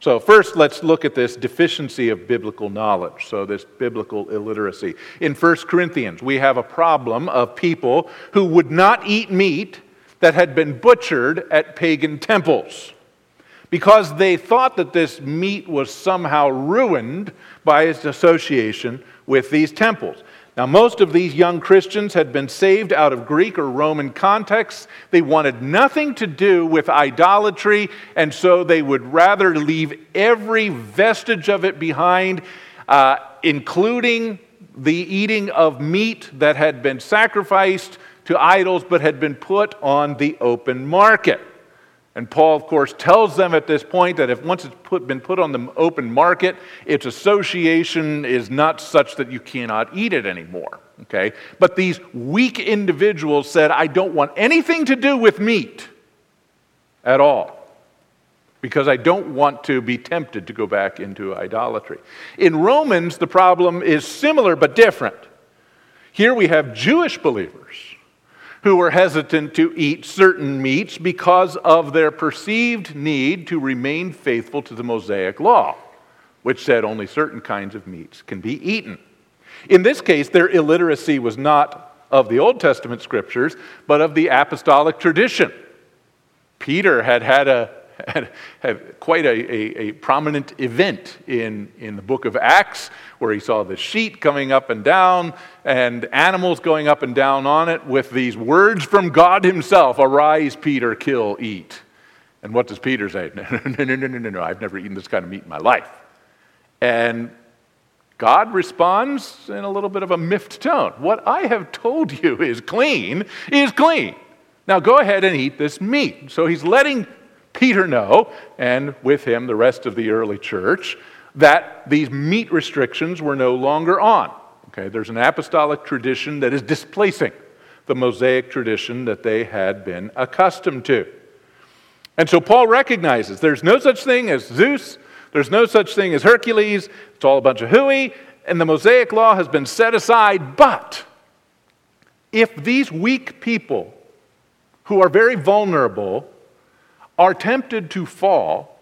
So, 0.00 0.18
first, 0.18 0.56
let's 0.56 0.82
look 0.82 1.04
at 1.04 1.14
this 1.14 1.36
deficiency 1.36 2.08
of 2.08 2.26
biblical 2.26 2.68
knowledge. 2.68 3.26
So, 3.26 3.46
this 3.46 3.64
biblical 3.64 4.28
illiteracy. 4.30 4.96
In 5.20 5.34
1 5.36 5.56
Corinthians, 5.68 6.20
we 6.20 6.38
have 6.38 6.56
a 6.56 6.62
problem 6.64 7.28
of 7.28 7.54
people 7.54 8.10
who 8.32 8.44
would 8.46 8.72
not 8.72 9.06
eat 9.06 9.30
meat 9.30 9.80
that 10.22 10.34
had 10.34 10.54
been 10.54 10.78
butchered 10.78 11.50
at 11.50 11.74
pagan 11.74 12.16
temples 12.16 12.92
because 13.70 14.14
they 14.16 14.36
thought 14.36 14.76
that 14.76 14.92
this 14.92 15.20
meat 15.20 15.68
was 15.68 15.92
somehow 15.92 16.48
ruined 16.48 17.32
by 17.64 17.82
its 17.82 18.04
association 18.04 19.02
with 19.26 19.50
these 19.50 19.72
temples. 19.72 20.22
Now, 20.56 20.66
most 20.66 21.00
of 21.00 21.12
these 21.12 21.34
young 21.34 21.58
Christians 21.58 22.14
had 22.14 22.32
been 22.32 22.48
saved 22.48 22.92
out 22.92 23.12
of 23.12 23.26
Greek 23.26 23.58
or 23.58 23.68
Roman 23.68 24.10
contexts. 24.10 24.86
They 25.10 25.22
wanted 25.22 25.60
nothing 25.60 26.14
to 26.16 26.28
do 26.28 26.66
with 26.66 26.88
idolatry, 26.88 27.90
and 28.14 28.32
so 28.32 28.62
they 28.62 28.80
would 28.80 29.12
rather 29.12 29.56
leave 29.56 29.98
every 30.14 30.68
vestige 30.68 31.48
of 31.48 31.64
it 31.64 31.80
behind, 31.80 32.42
uh, 32.86 33.16
including 33.42 34.38
the 34.76 34.94
eating 34.94 35.50
of 35.50 35.80
meat 35.80 36.30
that 36.34 36.54
had 36.54 36.80
been 36.80 37.00
sacrificed 37.00 37.98
to 38.26 38.40
idols 38.40 38.84
but 38.84 39.00
had 39.00 39.20
been 39.20 39.34
put 39.34 39.74
on 39.82 40.16
the 40.16 40.36
open 40.40 40.86
market. 40.86 41.40
And 42.14 42.30
Paul, 42.30 42.56
of 42.56 42.66
course, 42.66 42.94
tells 42.98 43.36
them 43.36 43.54
at 43.54 43.66
this 43.66 43.82
point 43.82 44.18
that 44.18 44.28
if 44.28 44.44
once 44.44 44.64
it's 44.64 44.76
put, 44.82 45.06
been 45.06 45.20
put 45.20 45.38
on 45.38 45.52
the 45.52 45.72
open 45.76 46.12
market, 46.12 46.56
its 46.84 47.06
association 47.06 48.24
is 48.24 48.50
not 48.50 48.80
such 48.80 49.16
that 49.16 49.32
you 49.32 49.40
cannot 49.40 49.96
eat 49.96 50.12
it 50.12 50.26
anymore. 50.26 50.80
Okay? 51.02 51.32
But 51.58 51.74
these 51.74 52.00
weak 52.12 52.58
individuals 52.58 53.50
said, 53.50 53.70
I 53.70 53.86
don't 53.86 54.12
want 54.12 54.32
anything 54.36 54.84
to 54.86 54.96
do 54.96 55.16
with 55.16 55.40
meat 55.40 55.88
at 57.02 57.20
all 57.20 57.58
because 58.60 58.88
I 58.88 58.96
don't 58.96 59.34
want 59.34 59.64
to 59.64 59.80
be 59.80 59.98
tempted 59.98 60.46
to 60.46 60.52
go 60.52 60.66
back 60.66 61.00
into 61.00 61.34
idolatry. 61.34 61.98
In 62.38 62.56
Romans, 62.56 63.18
the 63.18 63.26
problem 63.26 63.82
is 63.82 64.06
similar 64.06 64.54
but 64.54 64.76
different. 64.76 65.16
Here 66.12 66.34
we 66.34 66.46
have 66.48 66.74
Jewish 66.74 67.18
believers 67.18 67.91
who 68.62 68.76
were 68.76 68.90
hesitant 68.90 69.54
to 69.54 69.72
eat 69.76 70.04
certain 70.04 70.62
meats 70.62 70.96
because 70.98 71.56
of 71.56 71.92
their 71.92 72.10
perceived 72.10 72.94
need 72.94 73.46
to 73.48 73.58
remain 73.58 74.12
faithful 74.12 74.62
to 74.62 74.74
the 74.74 74.84
Mosaic 74.84 75.40
law, 75.40 75.76
which 76.42 76.64
said 76.64 76.84
only 76.84 77.06
certain 77.06 77.40
kinds 77.40 77.74
of 77.74 77.86
meats 77.86 78.22
can 78.22 78.40
be 78.40 78.54
eaten. 78.68 78.98
In 79.68 79.82
this 79.82 80.00
case, 80.00 80.28
their 80.28 80.48
illiteracy 80.48 81.18
was 81.18 81.36
not 81.36 82.06
of 82.10 82.28
the 82.28 82.38
Old 82.38 82.60
Testament 82.60 83.02
scriptures, 83.02 83.56
but 83.86 84.00
of 84.00 84.14
the 84.14 84.28
apostolic 84.28 84.98
tradition. 84.98 85.52
Peter 86.58 87.02
had 87.02 87.22
had 87.22 87.48
a 87.48 87.81
had, 88.08 88.30
had 88.60 89.00
quite 89.00 89.24
a, 89.24 89.30
a, 89.30 89.88
a, 89.88 89.92
prominent 89.92 90.58
event 90.58 91.18
in, 91.26 91.70
in 91.78 91.96
the 91.96 92.02
book 92.02 92.24
of 92.24 92.36
Acts 92.36 92.90
where 93.18 93.32
he 93.32 93.40
saw 93.40 93.62
the 93.62 93.76
sheet 93.76 94.20
coming 94.20 94.52
up 94.52 94.70
and 94.70 94.84
down 94.84 95.34
and 95.64 96.04
animals 96.06 96.60
going 96.60 96.88
up 96.88 97.02
and 97.02 97.14
down 97.14 97.46
on 97.46 97.68
it 97.68 97.86
with 97.86 98.10
these 98.10 98.36
words 98.36 98.84
from 98.84 99.10
God 99.10 99.44
Himself 99.44 99.98
Arise, 99.98 100.56
Peter, 100.56 100.94
kill, 100.94 101.36
eat. 101.40 101.80
And 102.42 102.52
what 102.52 102.66
does 102.66 102.78
Peter 102.78 103.08
say? 103.08 103.30
No, 103.36 103.42
no, 103.64 103.84
no, 103.84 103.96
no, 103.96 104.06
no, 104.06 104.18
no, 104.18 104.30
no. 104.30 104.42
I've 104.42 104.60
never 104.60 104.78
eaten 104.78 104.94
this 104.94 105.08
kind 105.08 105.24
of 105.24 105.30
meat 105.30 105.44
in 105.44 105.48
my 105.48 105.58
life. 105.58 105.88
And 106.80 107.30
God 108.18 108.52
responds 108.52 109.48
in 109.48 109.64
a 109.64 109.70
little 109.70 109.90
bit 109.90 110.02
of 110.02 110.10
a 110.10 110.16
miffed 110.16 110.60
tone. 110.60 110.92
What 110.98 111.26
I 111.26 111.46
have 111.46 111.72
told 111.72 112.12
you 112.22 112.40
is 112.40 112.60
clean, 112.60 113.24
is 113.50 113.72
clean. 113.72 114.14
Now 114.66 114.80
go 114.80 114.98
ahead 114.98 115.24
and 115.24 115.36
eat 115.36 115.58
this 115.58 115.80
meat. 115.80 116.30
So 116.30 116.46
he's 116.46 116.62
letting 116.62 117.06
Peter 117.52 117.86
know, 117.86 118.30
and 118.58 118.94
with 119.02 119.24
him 119.24 119.46
the 119.46 119.56
rest 119.56 119.86
of 119.86 119.94
the 119.94 120.10
early 120.10 120.38
church, 120.38 120.96
that 121.34 121.88
these 121.88 122.10
meat 122.10 122.52
restrictions 122.52 123.22
were 123.22 123.36
no 123.36 123.54
longer 123.54 124.00
on. 124.00 124.32
Okay, 124.68 124.88
there's 124.88 125.10
an 125.10 125.18
apostolic 125.18 125.84
tradition 125.84 126.40
that 126.40 126.52
is 126.52 126.62
displacing 126.62 127.32
the 127.86 127.94
Mosaic 127.94 128.50
tradition 128.50 129.04
that 129.04 129.22
they 129.22 129.44
had 129.44 129.84
been 129.84 130.10
accustomed 130.16 130.84
to. 130.86 131.06
And 132.16 132.28
so 132.28 132.40
Paul 132.40 132.66
recognizes 132.66 133.40
there's 133.40 133.62
no 133.62 133.78
such 133.78 134.04
thing 134.04 134.30
as 134.30 134.46
Zeus, 134.46 134.98
there's 135.32 135.50
no 135.50 135.66
such 135.66 135.94
thing 135.94 136.14
as 136.14 136.22
Hercules, 136.22 136.88
it's 137.14 137.24
all 137.24 137.38
a 137.38 137.42
bunch 137.42 137.62
of 137.62 137.70
hooey, 137.70 138.12
and 138.46 138.60
the 138.60 138.64
Mosaic 138.64 139.12
law 139.12 139.34
has 139.34 139.48
been 139.48 139.66
set 139.66 139.94
aside. 139.94 140.56
But 140.56 141.04
if 142.32 142.54
these 142.56 142.90
weak 142.92 143.40
people 143.40 143.92
who 144.84 145.00
are 145.00 145.08
very 145.08 145.34
vulnerable 145.34 146.28
are 147.18 147.34
tempted 147.34 147.90
to 147.92 148.06
fall 148.06 148.78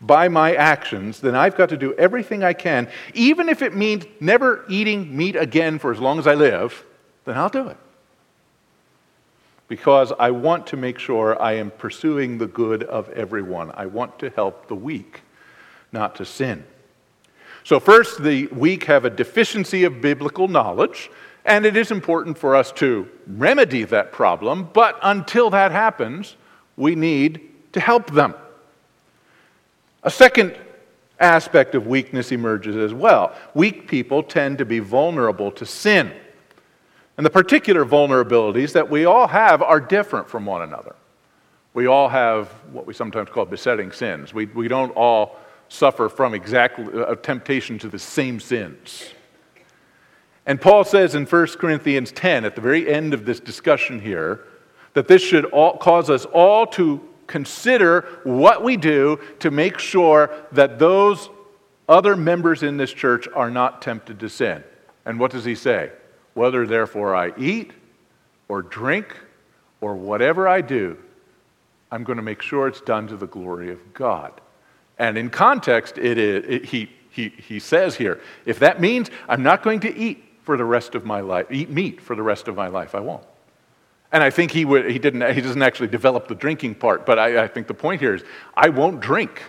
by 0.00 0.28
my 0.28 0.54
actions, 0.54 1.20
then 1.20 1.34
I've 1.34 1.56
got 1.56 1.70
to 1.70 1.76
do 1.76 1.94
everything 1.94 2.44
I 2.44 2.52
can, 2.52 2.88
even 3.14 3.48
if 3.48 3.62
it 3.62 3.74
means 3.74 4.04
never 4.20 4.64
eating 4.68 5.16
meat 5.16 5.36
again 5.36 5.78
for 5.78 5.90
as 5.90 5.98
long 5.98 6.18
as 6.18 6.26
I 6.26 6.34
live, 6.34 6.84
then 7.24 7.36
I'll 7.36 7.48
do 7.48 7.68
it. 7.68 7.76
Because 9.68 10.12
I 10.18 10.30
want 10.30 10.68
to 10.68 10.76
make 10.76 10.98
sure 10.98 11.40
I 11.40 11.54
am 11.54 11.70
pursuing 11.70 12.38
the 12.38 12.46
good 12.46 12.84
of 12.84 13.08
everyone. 13.10 13.72
I 13.74 13.86
want 13.86 14.18
to 14.20 14.30
help 14.30 14.68
the 14.68 14.76
weak, 14.76 15.22
not 15.92 16.14
to 16.16 16.24
sin. 16.24 16.64
So, 17.64 17.80
first, 17.80 18.22
the 18.22 18.46
weak 18.48 18.84
have 18.84 19.04
a 19.04 19.10
deficiency 19.10 19.82
of 19.82 20.00
biblical 20.00 20.46
knowledge, 20.46 21.10
and 21.44 21.66
it 21.66 21.76
is 21.76 21.90
important 21.90 22.38
for 22.38 22.54
us 22.54 22.70
to 22.72 23.08
remedy 23.26 23.82
that 23.84 24.12
problem, 24.12 24.70
but 24.72 24.96
until 25.02 25.50
that 25.50 25.72
happens, 25.72 26.36
we 26.76 26.94
need 26.94 27.40
to 27.72 27.80
help 27.80 28.10
them. 28.10 28.34
A 30.02 30.10
second 30.10 30.56
aspect 31.18 31.74
of 31.74 31.86
weakness 31.86 32.32
emerges 32.32 32.76
as 32.76 32.92
well. 32.92 33.34
Weak 33.54 33.88
people 33.88 34.22
tend 34.22 34.58
to 34.58 34.64
be 34.64 34.78
vulnerable 34.78 35.50
to 35.52 35.66
sin. 35.66 36.12
And 37.16 37.24
the 37.24 37.30
particular 37.30 37.84
vulnerabilities 37.84 38.72
that 38.72 38.90
we 38.90 39.06
all 39.06 39.26
have 39.26 39.62
are 39.62 39.80
different 39.80 40.28
from 40.28 40.44
one 40.44 40.62
another. 40.62 40.94
We 41.72 41.86
all 41.86 42.08
have 42.08 42.48
what 42.72 42.86
we 42.86 42.94
sometimes 42.94 43.30
call 43.30 43.46
besetting 43.46 43.92
sins. 43.92 44.34
We, 44.34 44.46
we 44.46 44.68
don't 44.68 44.90
all 44.90 45.36
suffer 45.68 46.08
from 46.08 46.34
exactly 46.34 46.84
a 46.84 47.06
uh, 47.06 47.14
temptation 47.16 47.78
to 47.80 47.88
the 47.88 47.98
same 47.98 48.38
sins. 48.38 49.10
And 50.46 50.60
Paul 50.60 50.84
says 50.84 51.14
in 51.14 51.26
1 51.26 51.46
Corinthians 51.58 52.12
10, 52.12 52.44
at 52.44 52.54
the 52.54 52.60
very 52.60 52.88
end 52.88 53.12
of 53.12 53.24
this 53.24 53.40
discussion 53.40 54.00
here, 54.00 54.44
that 54.96 55.08
this 55.08 55.20
should 55.20 55.44
all, 55.44 55.76
cause 55.76 56.08
us 56.08 56.24
all 56.24 56.66
to 56.66 57.06
consider 57.26 58.00
what 58.24 58.64
we 58.64 58.78
do 58.78 59.20
to 59.40 59.50
make 59.50 59.78
sure 59.78 60.30
that 60.52 60.78
those 60.78 61.28
other 61.86 62.16
members 62.16 62.62
in 62.62 62.78
this 62.78 62.94
church 62.94 63.28
are 63.34 63.50
not 63.50 63.82
tempted 63.82 64.18
to 64.18 64.30
sin. 64.30 64.64
And 65.04 65.20
what 65.20 65.32
does 65.32 65.44
he 65.44 65.54
say? 65.54 65.92
Whether 66.32 66.66
therefore 66.66 67.14
I 67.14 67.34
eat 67.36 67.72
or 68.48 68.62
drink 68.62 69.14
or 69.82 69.94
whatever 69.94 70.48
I 70.48 70.62
do, 70.62 70.96
I'm 71.92 72.02
going 72.02 72.16
to 72.16 72.22
make 72.22 72.40
sure 72.40 72.66
it's 72.66 72.80
done 72.80 73.06
to 73.08 73.18
the 73.18 73.26
glory 73.26 73.70
of 73.70 73.92
God. 73.92 74.32
And 74.98 75.18
in 75.18 75.28
context, 75.28 75.98
it 75.98 76.16
is, 76.16 76.44
it, 76.48 76.64
he, 76.64 76.88
he, 77.10 77.28
he 77.28 77.58
says 77.58 77.96
here, 77.96 78.18
if 78.46 78.60
that 78.60 78.80
means 78.80 79.10
I'm 79.28 79.42
not 79.42 79.62
going 79.62 79.80
to 79.80 79.94
eat 79.94 80.24
for 80.40 80.56
the 80.56 80.64
rest 80.64 80.94
of 80.94 81.04
my 81.04 81.20
life, 81.20 81.48
eat 81.50 81.68
meat 81.68 82.00
for 82.00 82.16
the 82.16 82.22
rest 82.22 82.48
of 82.48 82.56
my 82.56 82.68
life, 82.68 82.94
I 82.94 83.00
won't. 83.00 83.24
And 84.12 84.22
I 84.22 84.30
think 84.30 84.52
he, 84.52 84.64
would, 84.64 84.90
he, 84.90 84.98
didn't, 84.98 85.34
he 85.34 85.40
doesn't 85.40 85.62
actually 85.62 85.88
develop 85.88 86.28
the 86.28 86.34
drinking 86.34 86.76
part, 86.76 87.04
but 87.04 87.18
I, 87.18 87.44
I 87.44 87.48
think 87.48 87.66
the 87.66 87.74
point 87.74 88.00
here 88.00 88.14
is 88.14 88.22
I 88.54 88.68
won't 88.68 89.00
drink 89.00 89.42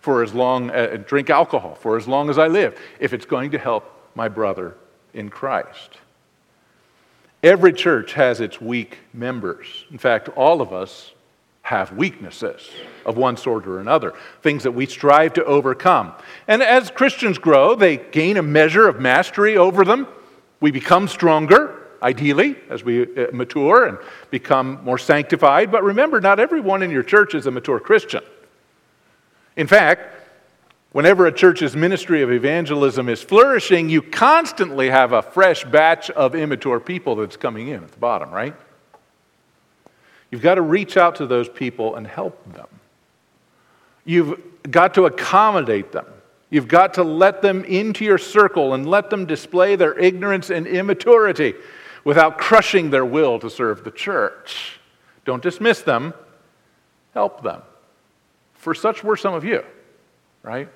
for 0.00 0.22
as 0.22 0.34
long, 0.34 0.70
uh, 0.70 1.02
drink 1.06 1.30
alcohol 1.30 1.74
for 1.76 1.96
as 1.96 2.06
long 2.06 2.28
as 2.28 2.38
I 2.38 2.46
live 2.46 2.78
if 3.00 3.14
it's 3.14 3.24
going 3.24 3.50
to 3.52 3.58
help 3.58 3.90
my 4.14 4.28
brother 4.28 4.76
in 5.14 5.30
Christ. 5.30 5.98
Every 7.42 7.72
church 7.72 8.12
has 8.12 8.40
its 8.40 8.60
weak 8.60 8.98
members. 9.12 9.84
In 9.90 9.98
fact, 9.98 10.28
all 10.30 10.60
of 10.60 10.72
us 10.72 11.12
have 11.62 11.92
weaknesses 11.92 12.70
of 13.06 13.16
one 13.16 13.38
sort 13.38 13.66
or 13.66 13.80
another, 13.80 14.12
things 14.42 14.62
that 14.64 14.72
we 14.72 14.84
strive 14.84 15.32
to 15.32 15.44
overcome. 15.44 16.12
And 16.46 16.62
as 16.62 16.90
Christians 16.90 17.38
grow, 17.38 17.74
they 17.74 17.96
gain 17.96 18.36
a 18.36 18.42
measure 18.42 18.86
of 18.86 19.00
mastery 19.00 19.56
over 19.56 19.84
them. 19.84 20.06
We 20.60 20.70
become 20.70 21.08
stronger 21.08 21.83
ideally, 22.04 22.54
as 22.68 22.84
we 22.84 23.02
uh, 23.02 23.32
mature 23.32 23.86
and 23.86 23.98
become 24.30 24.84
more 24.84 24.98
sanctified. 24.98 25.72
But 25.72 25.82
remember, 25.82 26.20
not 26.20 26.38
everyone 26.38 26.82
in 26.82 26.90
your 26.90 27.02
church 27.02 27.34
is 27.34 27.46
a 27.46 27.50
mature 27.50 27.80
Christian. 27.80 28.22
In 29.56 29.66
fact, 29.66 30.14
whenever 30.92 31.26
a 31.26 31.32
church's 31.32 31.74
ministry 31.74 32.22
of 32.22 32.30
evangelism 32.30 33.08
is 33.08 33.22
flourishing, 33.22 33.88
you 33.88 34.02
constantly 34.02 34.90
have 34.90 35.12
a 35.12 35.22
fresh 35.22 35.64
batch 35.64 36.10
of 36.10 36.34
immature 36.34 36.78
people 36.78 37.16
that's 37.16 37.36
coming 37.36 37.68
in 37.68 37.82
at 37.82 37.90
the 37.90 37.98
bottom, 37.98 38.30
right? 38.30 38.54
You've 40.30 40.42
got 40.42 40.56
to 40.56 40.62
reach 40.62 40.96
out 40.96 41.16
to 41.16 41.26
those 41.26 41.48
people 41.48 41.96
and 41.96 42.06
help 42.06 42.52
them. 42.52 42.66
You've 44.04 44.38
got 44.70 44.94
to 44.94 45.06
accommodate 45.06 45.92
them. 45.92 46.06
You've 46.50 46.68
got 46.68 46.94
to 46.94 47.02
let 47.02 47.40
them 47.40 47.64
into 47.64 48.04
your 48.04 48.18
circle 48.18 48.74
and 48.74 48.86
let 48.86 49.10
them 49.10 49.24
display 49.26 49.76
their 49.76 49.98
ignorance 49.98 50.50
and 50.50 50.66
immaturity 50.66 51.54
without 52.04 52.38
crushing 52.38 52.90
their 52.90 53.04
will 53.04 53.38
to 53.38 53.50
serve 53.50 53.82
the 53.82 53.90
church. 53.90 54.78
Don't 55.24 55.42
dismiss 55.42 55.80
them, 55.80 56.14
help 57.14 57.42
them. 57.42 57.62
For 58.52 58.74
such 58.74 59.02
were 59.02 59.16
some 59.16 59.34
of 59.34 59.44
you, 59.44 59.64
right? 60.42 60.68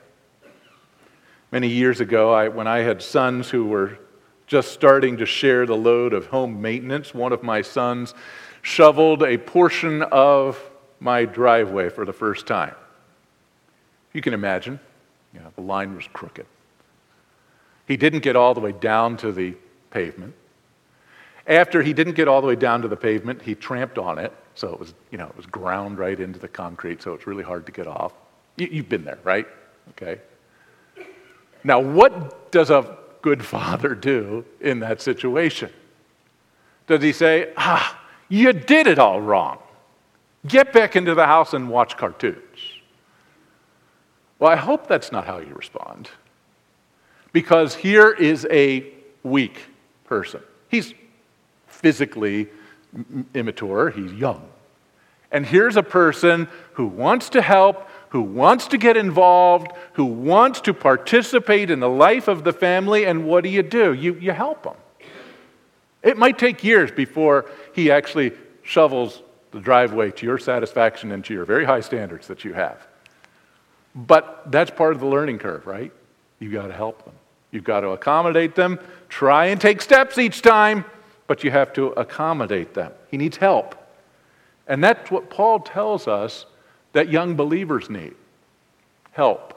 Many 1.51 1.69
years 1.69 2.01
ago, 2.01 2.33
I, 2.33 2.49
when 2.49 2.67
I 2.67 2.79
had 2.79 3.01
sons 3.01 3.49
who 3.49 3.67
were 3.67 3.99
just 4.47 4.73
starting 4.73 5.19
to 5.19 5.27
share 5.27 5.67
the 5.67 5.77
load 5.77 6.13
of 6.13 6.27
home 6.27 6.61
maintenance, 6.61 7.15
one 7.15 7.33
of 7.33 7.43
my 7.43 7.63
sons 7.63 8.15
shoveled 8.63 9.23
a 9.23 9.39
portion 9.39 10.03
of 10.03 10.59
my 11.01 11.25
driveway 11.25 11.89
for 11.91 12.05
the 12.05 12.13
first 12.13 12.47
time. 12.47 12.75
You 14.13 14.21
can 14.21 14.35
imagine, 14.35 14.81
you 15.33 15.41
know, 15.41 15.53
the 15.55 15.63
line 15.63 15.95
was 15.95 16.07
crooked. 16.13 16.47
He 17.87 17.97
didn't 17.97 18.21
get 18.21 18.37
all 18.37 18.55
the 18.55 18.61
way 18.61 18.73
down 18.73 19.17
to 19.19 19.33
the 19.33 19.55
pavement. 19.91 20.35
After 21.49 21.83
he 21.83 21.95
didn't 21.95 22.13
get 22.13 22.29
all 22.29 22.41
the 22.43 22.47
way 22.47 22.57
down 22.57 22.83
to 22.83 22.89
the 22.89 22.97
pavement, 22.97 23.41
he 23.41 23.55
tramped 23.55 23.99
on 23.99 24.19
it. 24.19 24.33
So 24.55 24.73
it 24.73 24.79
was, 24.79 24.95
you 25.11 25.19
know, 25.19 25.27
it 25.27 25.37
was 25.37 25.47
ground 25.47 25.99
right 25.99 26.19
into 26.19 26.39
the 26.39 26.49
concrete, 26.49 27.03
so 27.03 27.15
it's 27.15 27.27
really 27.27 27.43
hard 27.43 27.65
to 27.67 27.73
get 27.73 27.87
off. 27.87 28.13
You, 28.57 28.69
you've 28.71 28.89
been 28.89 29.05
there, 29.05 29.19
right? 29.25 29.47
Okay. 29.91 30.21
Now, 31.65 31.81
what 31.81 32.53
does 32.53 32.71
a 32.71 32.99
good 33.23 33.45
father 33.45 33.95
do 33.95 34.45
in 34.61 34.81
that 34.81 35.01
situation? 35.01 35.71
Does 36.87 37.03
he 37.03 37.13
say, 37.13 37.53
ah, 37.57 37.99
you 38.29 38.53
did 38.53 38.87
it 38.87 38.99
all 38.99 39.21
wrong? 39.21 39.59
Get 40.47 40.73
back 40.73 40.97
into 40.97 41.15
the 41.15 41.27
house 41.27 41.55
and 41.55 41.69
watch 41.69 41.97
cartoons. 41.97 42.59
Well, 44.39 44.51
I 44.51 44.57
hope 44.57 44.87
that's 44.87 45.11
not 45.11 45.27
how 45.27 45.39
you 45.39 45.55
respond. 45.55 46.11
Because 47.33 47.75
here 47.75 48.11
is 48.11 48.47
a 48.51 48.93
weak 49.23 49.61
person. 50.05 50.41
He's 50.69 50.95
physically 51.69 52.49
immature, 53.35 53.91
he's 53.91 54.13
young. 54.13 54.49
And 55.31 55.45
here's 55.45 55.77
a 55.77 55.83
person 55.83 56.49
who 56.75 56.87
wants 56.87 57.29
to 57.31 57.43
help, 57.43 57.89
who 58.11 58.23
wants 58.23 58.67
to 58.69 58.79
get 58.79 58.97
involved, 58.97 59.71
who 59.93 60.07
wants 60.07 60.61
to 60.63 60.73
participate 60.73 61.71
in 61.71 61.81
the 61.81 61.89
life 61.89 62.29
of 62.29 62.45
the 62.45 62.53
family, 62.53 63.05
and 63.05 63.27
what 63.27 63.45
do 63.45 63.51
you 63.51 63.63
do? 63.63 63.93
You, 63.93 64.15
you 64.15 64.33
help 64.33 64.65
him. 64.65 64.75
It 66.03 66.17
might 66.17 66.39
take 66.39 66.65
years 66.65 66.91
before 66.91 67.51
he 67.75 67.91
actually 67.91 68.33
shovels 68.63 69.23
the 69.51 69.61
driveway 69.61 70.11
to 70.13 70.27
your 70.27 70.39
satisfaction 70.39 71.13
and 71.13 71.25
to 71.27 71.35
your 71.35 71.45
very 71.45 71.65
high 71.65 71.81
standards 71.81 72.27
that 72.29 72.45
you 72.45 72.55
have. 72.55 72.87
But 73.95 74.51
that's 74.51 74.71
part 74.71 74.95
of 74.95 75.01
the 75.01 75.07
learning 75.07 75.39
curve, 75.39 75.67
right? 75.67 75.93
You've 76.39 76.53
got 76.53 76.69
to 76.69 76.73
help 76.73 77.05
them. 77.05 77.15
You've 77.51 77.65
got 77.65 77.81
to 77.81 77.89
accommodate 77.89 78.55
them. 78.55 78.79
Try 79.09 79.47
and 79.47 79.61
take 79.61 79.83
steps 79.83 80.19
each 80.19 80.41
time 80.41 80.85
but 81.29 81.45
you 81.45 81.53
have 81.53 81.73
to 81.75 81.89
accommodate 81.89 82.75
them. 82.75 82.91
He 83.11 83.17
needs 83.17 83.37
help. 83.37 83.77
And 84.67 84.83
that's 84.83 85.11
what 85.11 85.31
Paul 85.31 85.61
tells 85.61 86.09
us 86.09 86.47
that 86.93 87.09
young 87.09 87.37
believers 87.37 87.89
need 87.89 88.15
help. 89.13 89.55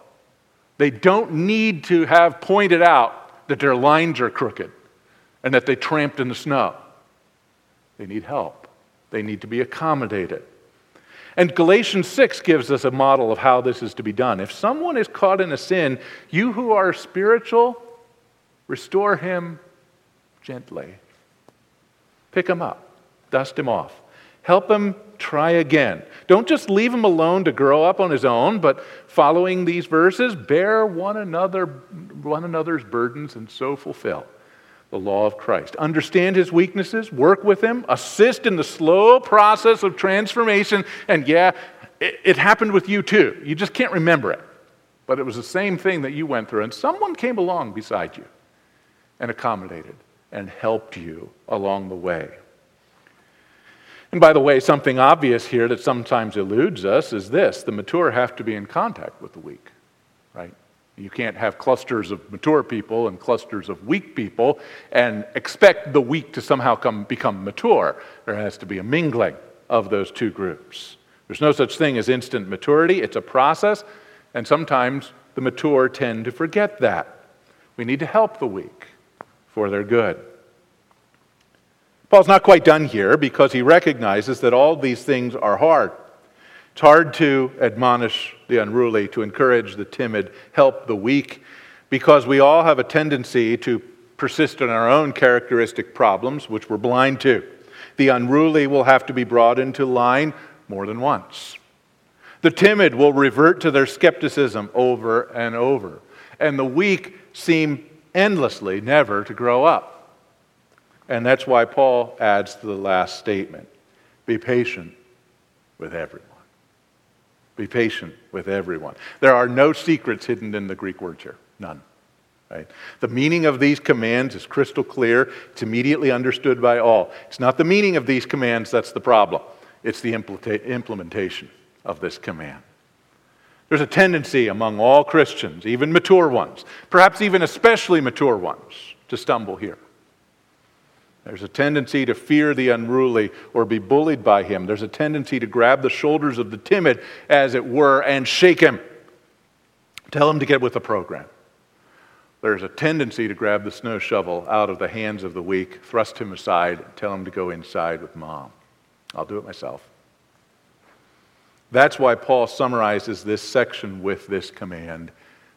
They 0.78 0.92
don't 0.92 1.32
need 1.32 1.86
to 1.86 2.06
have 2.06 2.42
pointed 2.42 2.82
out 2.82 3.48
that 3.48 3.60
their 3.60 3.76
lines 3.76 4.20
are 4.20 4.30
crooked 4.30 4.72
and 5.44 5.54
that 5.54 5.66
they 5.66 5.76
tramped 5.76 6.20
in 6.20 6.28
the 6.28 6.36
snow. 6.36 6.76
They 7.98 8.06
need 8.06 8.24
help, 8.24 8.68
they 9.10 9.22
need 9.22 9.42
to 9.42 9.48
be 9.48 9.62
accommodated. 9.62 10.44
And 11.38 11.56
Galatians 11.56 12.08
6 12.08 12.42
gives 12.42 12.72
us 12.72 12.84
a 12.84 12.92
model 12.92 13.32
of 13.32 13.38
how 13.38 13.62
this 13.62 13.82
is 13.82 13.94
to 13.94 14.04
be 14.04 14.12
done. 14.12 14.42
If 14.42 14.52
someone 14.52 14.98
is 14.98 15.08
caught 15.08 15.40
in 15.40 15.54
a 15.54 15.58
sin, 15.58 15.98
you 16.30 16.52
who 16.52 16.74
are 16.74 16.92
spiritual, 16.92 17.82
restore 18.68 19.16
him 19.16 19.60
gently. 20.42 20.96
Pick 22.32 22.48
him 22.48 22.62
up, 22.62 22.90
dust 23.30 23.58
him 23.58 23.70
off. 23.70 24.02
Help 24.44 24.70
him 24.72 24.96
try 25.18 25.52
again. 25.52 26.02
Don't 26.28 26.48
just 26.48 26.70
leave 26.70 26.94
him 26.94 27.04
alone 27.04 27.44
to 27.44 27.52
grow 27.52 27.84
up 27.84 28.00
on 28.00 28.10
his 28.10 28.26
own, 28.26 28.60
but 28.60 28.84
following 29.08 29.66
these 29.66 29.86
verses, 29.86 30.36
bear 30.36 30.86
one 30.86 31.18
another 31.18 31.68
one 32.24 32.44
another's 32.44 32.84
burdens 32.84 33.36
and 33.36 33.50
so 33.50 33.76
fulfill 33.76 34.26
the 34.90 34.98
law 35.00 35.26
of 35.26 35.38
Christ. 35.38 35.76
Understand 35.78 36.36
his 36.36 36.52
weaknesses, 36.52 37.12
work 37.12 37.44
with 37.44 37.64
him, 37.64 37.86
assist 37.88 38.46
in 38.46 38.56
the 38.56 38.64
slow 38.64 39.20
process 39.20 39.84
of 39.84 39.96
transformation. 39.96 40.84
And 41.08 41.28
yeah, 41.28 41.52
it, 42.00 42.20
it 42.24 42.38
happened 42.38 42.72
with 42.72 42.90
you 42.90 43.02
too. 43.02 43.42
You 43.46 43.56
just 43.56 43.74
can't 43.74 43.92
remember 43.94 44.32
it. 44.32 44.42
But 45.06 45.20
it 45.20 45.24
was 45.24 45.36
the 45.36 45.44
same 45.44 45.78
thing 45.78 46.02
that 46.02 46.12
you 46.12 46.26
went 46.26 46.50
through, 46.50 46.64
and 46.64 46.74
someone 46.74 47.16
came 47.16 47.38
along 47.38 47.74
beside 47.74 48.18
you 48.18 48.26
and 49.20 49.30
accommodated 49.30 49.96
and 50.32 50.50
helped 50.50 50.98
you 50.98 51.30
along 51.48 51.90
the 51.90 51.96
way. 51.96 52.30
And 54.12 54.20
by 54.20 54.34
the 54.34 54.40
way, 54.40 54.60
something 54.60 55.00
obvious 55.00 55.48
here 55.48 55.68
that 55.70 55.80
sometimes 55.80 56.36
eludes 56.36 56.84
us 56.84 57.14
is 57.14 57.30
this 57.30 57.64
the 57.64 57.72
mature 57.72 58.12
have 58.12 58.36
to 58.38 58.44
be 58.44 58.56
in 58.56 58.66
contact 58.66 59.22
with 59.22 59.34
the 59.34 59.40
weak, 59.40 59.70
right? 60.34 60.54
You 60.98 61.10
can't 61.10 61.38
have 61.38 61.58
clusters 61.58 62.12
of 62.12 62.32
mature 62.32 62.62
people 62.62 63.08
and 63.08 63.20
clusters 63.20 63.70
of 63.70 63.88
weak 63.88 64.16
people 64.16 64.60
and 64.92 65.26
expect 65.36 65.94
the 65.94 66.02
weak 66.02 66.34
to 66.34 66.42
somehow 66.42 66.76
come, 66.76 67.06
become 67.06 67.44
mature. 67.44 68.02
There 68.26 68.36
has 68.36 68.58
to 68.58 68.66
be 68.66 68.78
a 68.78 68.84
mingling 68.84 69.36
of 69.70 69.90
those 69.90 70.12
two 70.12 70.30
groups. 70.30 70.98
There's 71.28 71.42
no 71.42 71.54
such 71.54 71.78
thing 71.78 71.98
as 71.98 72.10
instant 72.10 72.50
maturity, 72.50 73.02
it's 73.02 73.16
a 73.16 73.22
process, 73.22 73.86
and 74.34 74.46
sometimes 74.46 75.14
the 75.36 75.42
mature 75.42 75.88
tend 75.88 76.26
to 76.26 76.32
forget 76.32 76.80
that. 76.82 77.26
We 77.78 77.86
need 77.86 78.00
to 78.00 78.06
help 78.06 78.38
the 78.38 78.48
weak 78.48 78.88
for 79.54 79.70
their 79.70 79.84
good. 79.84 80.20
Paul's 82.10 82.28
not 82.28 82.44
quite 82.44 82.66
done 82.66 82.86
here 82.86 83.16
because 83.16 83.54
he 83.54 83.62
recognizes 83.62 84.42
that 84.42 84.54
all 84.54 84.76
these 84.76 85.04
things 85.04 85.34
are 85.36 85.58
hard. 85.58 85.92
It's 86.74 86.82
hard 86.82 87.14
to 87.16 87.52
admonish 87.62 88.36
the 88.48 88.58
unruly, 88.58 89.08
to 89.10 89.22
encourage 89.22 89.76
the 89.76 89.86
timid, 89.86 90.32
help 90.54 90.88
the 90.88 90.96
weak, 90.96 91.44
because 91.90 92.26
we 92.26 92.40
all 92.40 92.64
have 92.64 92.80
a 92.80 92.84
tendency 92.84 93.58
to 93.58 93.80
persist 94.18 94.62
in 94.62 94.70
our 94.70 94.90
own 94.90 95.14
characteristic 95.14 95.94
problems, 95.94 96.50
which 96.50 96.70
we're 96.70 96.78
blind 96.78 97.20
to. 97.22 97.44
The 97.98 98.10
unruly 98.10 98.68
will 98.68 98.84
have 98.84 99.06
to 99.08 99.14
be 99.14 99.24
brought 99.24 99.60
into 99.60 99.86
line 99.86 100.34
more 100.68 100.86
than 100.86 101.02
once. 101.02 101.58
The 102.42 102.52
timid 102.52 102.96
will 102.96 103.14
revert 103.14 103.62
to 103.62 103.72
their 103.72 103.86
skepticism 103.86 104.70
over 104.74 105.24
and 105.34 105.56
over. 105.56 106.00
And 106.40 106.58
the 106.58 106.66
weak 106.66 107.18
seem 107.34 107.86
endlessly 108.14 108.82
never 108.82 109.24
to 109.24 109.34
grow 109.34 109.66
up. 109.66 110.18
And 111.10 111.26
that's 111.26 111.46
why 111.46 111.66
Paul 111.66 112.16
adds 112.20 112.56
to 112.56 112.66
the 112.66 112.76
last 112.76 113.20
statement 113.20 113.68
be 114.26 114.38
patient 114.38 114.94
with 115.78 115.94
everyone. 115.94 116.28
Be 117.56 117.68
patient 117.68 118.14
with 118.32 118.48
everyone. 118.48 118.96
There 119.20 119.36
are 119.36 119.48
no 119.48 119.74
secrets 119.74 120.26
hidden 120.26 120.56
in 120.56 120.68
the 120.68 120.76
Greek 120.76 121.02
words 121.02 121.24
here. 121.24 121.36
None. 121.60 121.82
Right? 122.50 122.68
The 123.00 123.08
meaning 123.08 123.46
of 123.46 123.60
these 123.60 123.80
commands 123.80 124.36
is 124.36 124.46
crystal 124.46 124.84
clear. 124.84 125.32
It's 125.52 125.64
immediately 125.64 126.12
understood 126.12 126.62
by 126.62 126.80
all. 126.80 127.12
It's 127.28 127.40
not 127.40 127.58
the 127.58 127.64
meaning 127.64 127.96
of 127.96 128.06
these 128.06 128.26
commands 128.26 128.72
that's 128.72 128.92
the 128.92 129.02
problem, 129.02 129.42
it's 129.84 130.02
the 130.02 130.14
implementation 130.14 131.50
of 131.86 132.00
this 132.00 132.18
command. 132.18 132.62
There's 133.72 133.80
a 133.80 133.88
tendency 133.88 134.50
among 134.50 134.82
all 134.82 135.06
Christians, 135.06 135.66
even 135.66 135.94
mature 135.94 136.28
ones, 136.28 136.66
perhaps 136.90 137.22
even 137.22 137.42
especially 137.42 138.02
mature 138.02 138.36
ones, 138.36 138.74
to 139.08 139.16
stumble 139.16 139.56
here. 139.56 139.78
There's 141.24 141.42
a 141.42 141.48
tendency 141.48 142.06
to 142.06 142.14
fear 142.14 142.54
the 142.54 142.68
unruly 142.68 143.30
or 143.54 143.64
be 143.64 143.80
bullied 143.80 144.26
by 144.26 144.44
him. 144.44 144.66
There's 144.66 144.82
a 144.82 144.90
tendency 144.90 145.40
to 145.40 145.46
grab 145.48 145.84
the 145.84 145.90
shoulders 145.90 146.38
of 146.38 146.52
the 146.52 146.58
timid, 146.58 147.02
as 147.30 147.54
it 147.54 147.66
were, 147.66 148.02
and 148.02 148.28
shake 148.28 148.60
him. 148.60 148.82
Tell 150.12 150.30
him 150.30 150.42
to 150.42 150.46
get 150.46 150.60
with 150.60 150.74
the 150.74 150.82
program. 150.82 151.28
There's 152.42 152.64
a 152.64 152.68
tendency 152.68 153.30
to 153.30 153.34
grab 153.34 153.64
the 153.64 153.72
snow 153.72 154.00
shovel 154.00 154.46
out 154.50 154.70
of 154.70 154.80
the 154.80 154.90
hands 154.90 155.24
of 155.24 155.34
the 155.34 155.42
weak, 155.42 155.80
thrust 155.82 156.18
him 156.18 156.34
aside, 156.34 156.84
tell 156.98 157.14
him 157.14 157.24
to 157.24 157.32
go 157.32 157.52
inside 157.52 158.02
with 158.02 158.18
mom. 158.18 158.52
I'll 159.16 159.24
do 159.24 159.38
it 159.38 159.46
myself. 159.46 159.88
That's 161.72 161.98
why 161.98 162.16
Paul 162.16 162.48
summarizes 162.48 163.24
this 163.24 163.42
section 163.42 164.04
with 164.04 164.28
this 164.28 164.52
command 164.52 165.12